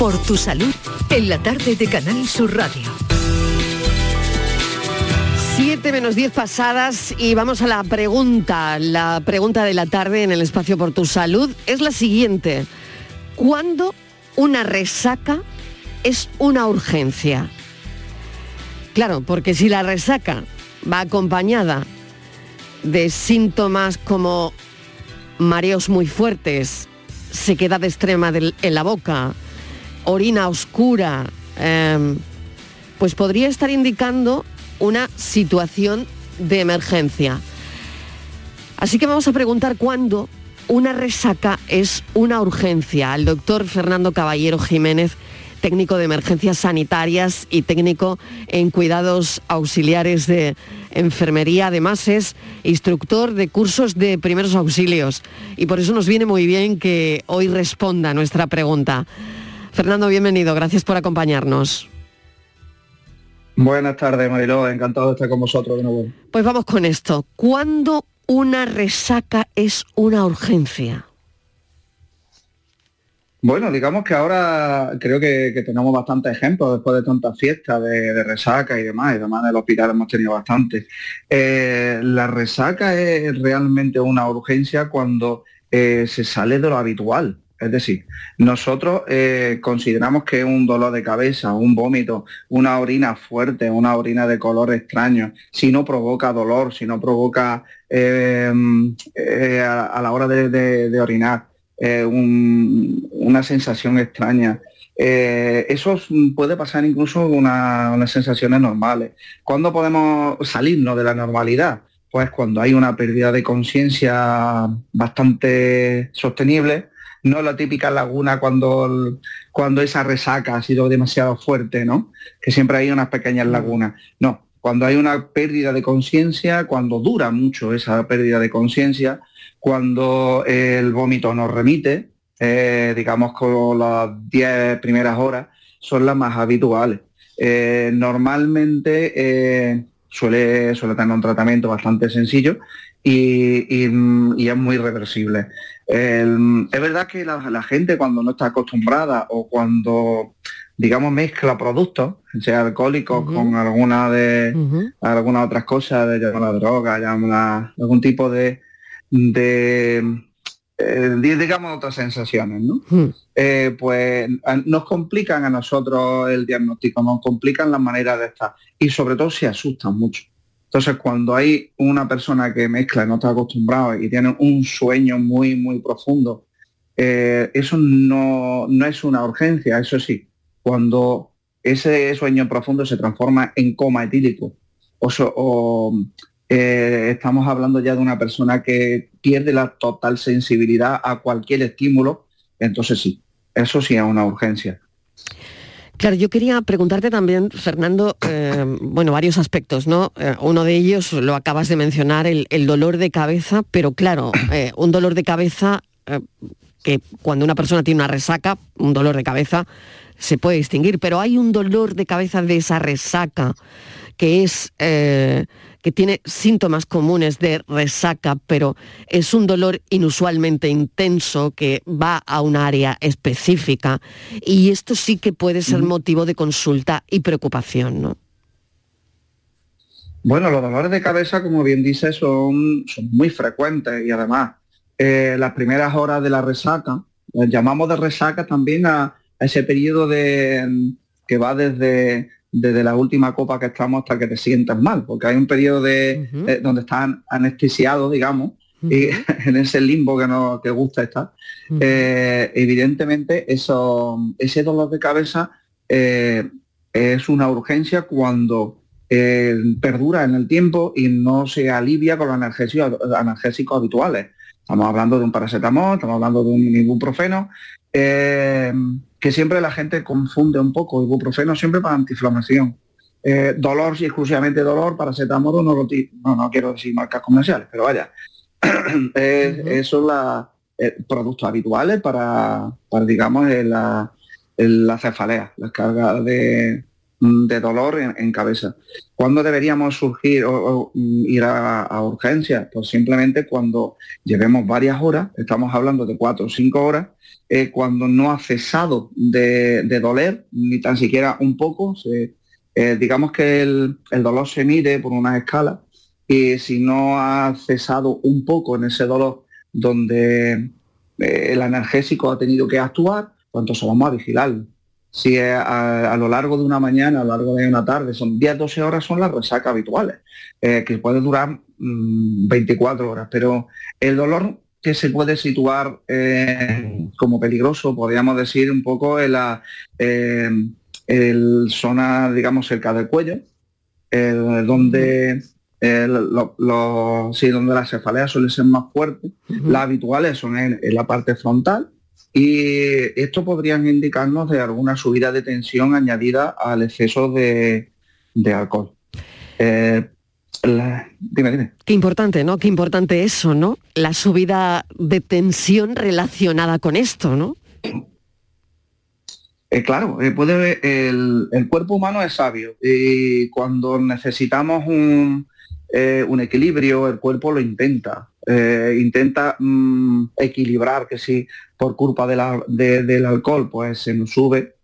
[0.00, 0.74] Por tu salud,
[1.10, 2.90] en la tarde de Canal Sur Radio.
[5.54, 8.80] 7 menos 10 pasadas y vamos a la pregunta.
[8.80, 12.66] La pregunta de la tarde en el espacio por tu salud es la siguiente.
[13.36, 13.94] ¿Cuándo
[14.34, 15.40] una resaca
[16.02, 17.48] es una urgencia?
[18.92, 20.42] Claro, porque si la resaca
[20.90, 21.84] va acompañada
[22.82, 24.52] de síntomas como
[25.42, 26.88] mareos muy fuertes,
[27.30, 29.34] sequedad extrema en la boca,
[30.04, 31.26] orina oscura,
[31.58, 32.18] em,
[32.98, 34.44] pues podría estar indicando
[34.78, 36.06] una situación
[36.38, 37.40] de emergencia.
[38.76, 40.28] Así que vamos a preguntar cuándo
[40.68, 45.16] una resaca es una urgencia al doctor Fernando Caballero Jiménez,
[45.62, 50.56] técnico de emergencias sanitarias y técnico en cuidados auxiliares de
[50.90, 51.68] enfermería.
[51.68, 55.22] Además es instructor de cursos de primeros auxilios
[55.56, 59.06] y por eso nos viene muy bien que hoy responda nuestra pregunta.
[59.72, 60.54] Fernando, bienvenido.
[60.54, 61.88] Gracias por acompañarnos.
[63.54, 64.68] Buenas tardes, Mariló.
[64.68, 66.06] Encantado de estar con vosotros de nuevo.
[66.32, 67.24] Pues vamos con esto.
[67.36, 71.06] ¿Cuándo una resaca es una urgencia?
[73.44, 78.78] Bueno, digamos que ahora creo que, tenemos bastantes ejemplos después de tantas fiestas de, resaca
[78.78, 80.86] y demás, y además del hospital hemos tenido bastante.
[81.28, 87.40] Eh, la resaca es realmente una urgencia cuando eh, se sale de lo habitual.
[87.58, 88.06] Es decir,
[88.38, 94.28] nosotros eh, consideramos que un dolor de cabeza, un vómito, una orina fuerte, una orina
[94.28, 98.52] de color extraño, si no provoca dolor, si no provoca a,
[100.00, 101.51] la hora de, orinar
[102.06, 104.60] una sensación extraña,
[104.96, 106.00] eso
[106.36, 109.12] puede pasar incluso con unas sensaciones normales.
[109.42, 111.80] ¿Cuándo podemos salirnos de la normalidad?
[112.10, 116.90] Pues cuando hay una pérdida de conciencia bastante sostenible,
[117.22, 119.18] no la típica laguna cuando,
[119.50, 122.12] cuando esa resaca ha sido demasiado fuerte, ¿no?
[122.40, 123.50] Que siempre hay unas pequeñas mm.
[123.50, 123.94] lagunas.
[124.18, 129.20] No, cuando hay una pérdida de conciencia, cuando dura mucho esa pérdida de conciencia,
[129.62, 132.08] cuando el vómito nos remite,
[132.40, 135.46] eh, digamos con las 10 primeras horas,
[135.78, 136.98] son las más habituales.
[137.38, 142.58] Eh, normalmente eh, suele, suele tener un tratamiento bastante sencillo
[143.04, 145.46] y, y es muy reversible.
[145.86, 146.26] Es
[146.80, 150.34] verdad que la, gente cuando no está acostumbrada o cuando,
[150.76, 156.96] digamos, mezcla productos, sea alcohólicos con alguna de algunas otras cosas, de la droga,
[157.76, 158.60] algún tipo de,
[159.12, 160.22] de
[160.78, 162.80] eh, digamos otras sensaciones, ¿no?
[163.34, 164.28] Eh, pues
[164.64, 169.30] nos complican a nosotros el diagnóstico, nos complican las maneras de estar y sobre todo
[169.30, 170.22] se asustan mucho.
[170.64, 175.54] Entonces, cuando hay una persona que mezcla no está acostumbrado y tiene un sueño muy,
[175.54, 176.46] muy profundo,
[176.96, 180.26] eh, eso no, es una urgencia, eso sí.
[180.62, 181.32] Cuando
[181.62, 184.56] ese sueño profundo se transforma en coma etílico
[184.98, 185.92] o,
[186.54, 192.26] eh, estamos hablando ya de una persona que pierde la total sensibilidad a cualquier estímulo,
[192.58, 193.22] entonces sí,
[193.54, 194.78] eso sí es una urgencia.
[195.96, 200.12] Claro, yo quería preguntarte también, Fernando, eh, bueno, varios aspectos, ¿no?
[200.18, 204.72] Eh, uno de ellos lo acabas de mencionar, el, dolor de cabeza, pero claro, eh,
[204.76, 205.80] un dolor de cabeza
[206.82, 209.66] que cuando una persona tiene una resaca, un dolor de cabeza
[210.22, 213.54] se puede distinguir, pero hay un dolor de cabeza de esa resaca
[214.16, 214.72] que es
[215.82, 218.76] que tiene síntomas comunes de resaca, pero
[219.08, 224.00] es un dolor inusualmente intenso que va a un área específica.
[224.40, 228.16] Y esto sí que puede ser motivo de consulta y preocupación, ¿no?
[230.24, 234.52] Bueno, los dolores de cabeza, como bien dice, son, son muy frecuentes y además
[234.96, 237.02] eh, las primeras horas de la resaca,
[237.32, 240.94] llamamos de resaca también a, a ese periodo de,
[241.26, 245.26] que va desde desde la última copa que estamos hasta que te sientas mal, porque
[245.26, 249.08] hay un periodo de, eh, donde estás anestesiado, digamos, y
[249.46, 251.32] en ese limbo que no que gusta estar.
[251.80, 255.50] Eh, evidentemente, eso, ese dolor de cabeza
[255.88, 256.46] eh,
[256.92, 258.78] es una urgencia cuando
[259.80, 264.28] perdura en el tiempo y no se alivia con los analgésicos, analgésicos habituales.
[264.58, 267.50] Estamos hablando de un paracetamol, estamos hablando de un ibuprofeno,
[267.92, 272.76] que siempre la gente confunde un poco ibuprofeno siempre para antiinflamación.
[273.22, 275.86] Eh, dolor, si exclusivamente dolor, paracetamol no lo
[276.24, 278.10] no, no quiero decir marcas comerciales, pero vaya,
[279.14, 282.72] es, los eh, productos habituales para,
[283.06, 284.12] digamos, la,
[284.56, 286.84] la cefalea, las cargas de,
[287.20, 288.74] de dolor en, cabeza.
[289.14, 292.66] ¿Cuándo deberíamos surgir o, ir a, a, urgencias?
[292.72, 297.06] Pues simplemente cuando llevemos varias horas, estamos hablando de cuatro o cinco horas,
[297.54, 301.94] eh, cuando no ha cesado de, doler, ni tan siquiera un poco,
[302.74, 305.82] eh, digamos que el, dolor se mide por una escala
[306.26, 310.70] y si no ha cesado un poco en ese dolor donde
[311.18, 314.64] eh, el analgésico ha tenido que actuar, pues entonces vamos a vigilarlo
[315.10, 318.80] si a, lo largo de una mañana, a lo largo de una tarde, son 10-12
[318.80, 320.20] horas, son las resacas habituales,
[320.58, 323.66] que puede durar 24 mm, horas, pero
[324.00, 329.62] el dolor que se puede situar eh, como peligroso, podríamos decir un poco en la
[329.98, 330.50] eh,
[331.06, 333.38] el zona, digamos, cerca del cuello,
[334.10, 335.42] donde
[335.80, 341.90] donde las cefaleas suelen ser más fuertes, las habituales son en la parte frontal,
[342.32, 347.92] y esto podrían indicarnos de alguna subida de tensión añadida al exceso de,
[348.46, 348.92] alcohol.
[349.58, 350.08] Eh,
[350.62, 351.72] dime, dime.
[351.84, 352.58] Qué importante, ¿no?
[352.58, 353.78] Qué importante eso, ¿no?
[353.94, 357.56] La subida de tensión relacionada con esto, ¿no?
[359.70, 365.46] Eh, claro, eh, puede, el, el, cuerpo humano es sabio y cuando necesitamos un,
[366.28, 368.28] un equilibrio, el cuerpo lo intenta.
[368.46, 371.48] intenta mm, equilibrar, que si
[371.82, 374.76] por culpa del alcohol, pues se nos sube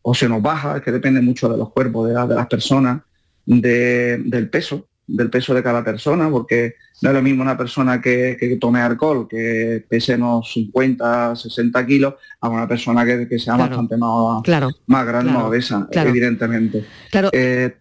[0.00, 3.02] o se nos baja, que depende mucho de los cuerpos, de, las personas,
[3.44, 4.86] del peso.
[5.06, 8.80] Del peso de cada persona, porque no es lo mismo una persona que, que tome
[8.80, 14.42] alcohol, que pese unos 50, 60 kilos, a una persona que, que sea bastante más,
[14.42, 16.84] claro, más grande, claro, más obesa, evidentemente.
[17.10, 17.30] Claro.
[17.32, 17.76] Eh,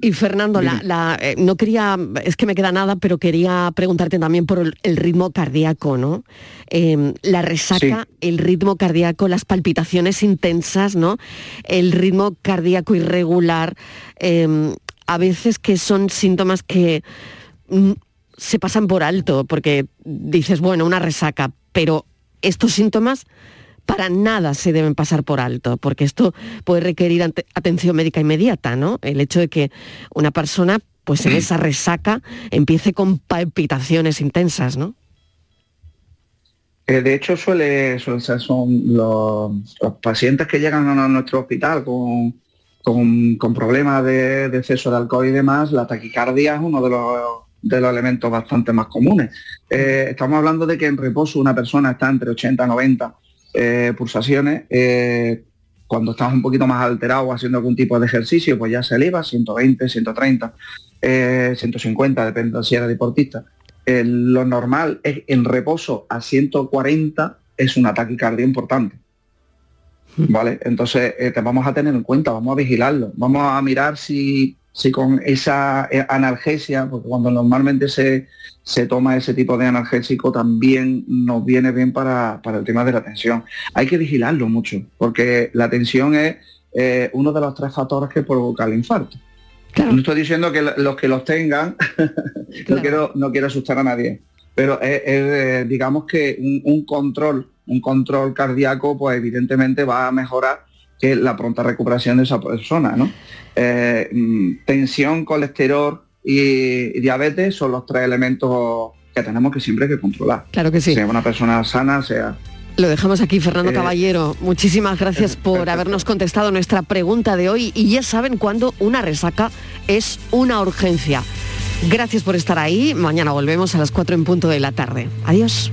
[0.00, 4.18] Y Fernando, la, la, eh, no quería, es que me queda nada, pero quería preguntarte
[4.18, 6.22] también por el, el ritmo cardíaco, ¿no?
[6.70, 11.16] Eh, la resaca, el ritmo cardíaco, las palpitaciones intensas, ¿no?
[11.64, 13.74] El ritmo cardíaco irregular,
[14.20, 14.72] eh,
[15.06, 17.02] a veces que son síntomas que
[17.68, 17.92] mm,
[18.36, 22.04] se pasan por alto, porque dices, bueno, una resaca, pero
[22.42, 23.26] estos síntomas
[23.86, 26.34] para nada se deben pasar por alto, porque esto
[26.64, 27.22] puede requerir
[27.54, 28.98] atención médica inmediata, ¿no?
[29.02, 29.70] El hecho de que
[30.12, 34.94] una persona, pues en esa resaca, empiece con palpitaciones intensas, ¿no?
[36.88, 41.84] Eh, de hecho, suele, suele ser, son los, los pacientes que llegan a nuestro hospital
[41.84, 42.34] con,
[42.86, 48.30] con, problemas de, exceso de alcohol y demás, la taquicardia es uno de los, elementos
[48.30, 49.34] bastante más comunes.
[49.68, 53.14] Eh, estamos hablando de que en reposo una persona está entre 80 y 90
[53.54, 54.64] eh, pulsaciones.
[54.70, 55.42] eh,
[55.88, 59.24] cuando estamos un poquito más alterados haciendo algún tipo de ejercicio, pues ya se eleva
[59.24, 60.54] 120, 130,
[61.02, 63.44] eh, 150, depende de si eres deportista.
[63.84, 68.96] Lo normal es en reposo a 140 es una taquicardia importante.
[70.16, 70.58] ¿Vale?
[70.62, 74.56] Entonces eh, te vamos a tener en cuenta, vamos a vigilarlo, vamos a mirar si,
[74.72, 78.28] si con esa eh, analgesia, porque cuando normalmente se,
[78.62, 82.92] se toma ese tipo de analgésico también nos viene bien para, para el tema de
[82.92, 83.44] la tensión.
[83.74, 86.36] Hay que vigilarlo mucho, porque la tensión es
[86.74, 89.16] eh, uno de los tres factores que provoca el infarto.
[89.92, 91.76] No estoy diciendo que lo- los que los tengan,
[92.68, 94.22] no, quiero, no quiero asustar a nadie,
[94.56, 100.08] pero es, es, eh, digamos que un, un control, un control cardíaco, pues evidentemente va
[100.08, 100.64] a mejorar
[100.98, 103.12] que la pronta recuperación de esa persona, ¿no?
[103.54, 109.92] Eh, mm, tensión, colesterol y, diabetes son los tres elementos que tenemos que siempre hay
[109.92, 110.46] que controlar.
[110.50, 110.94] Claro que sí.
[110.94, 112.36] Sea una persona sana, sea
[112.78, 114.36] Lo dejamos aquí, Fernando Eh, Caballero.
[114.40, 119.50] Muchísimas gracias por habernos contestado nuestra pregunta de hoy y ya saben cuándo una resaca
[119.86, 121.22] es una urgencia.
[121.82, 122.94] Gracias por estar ahí.
[122.94, 125.08] Mañana volvemos a las 4 en punto de la tarde.
[125.24, 125.70] Adiós.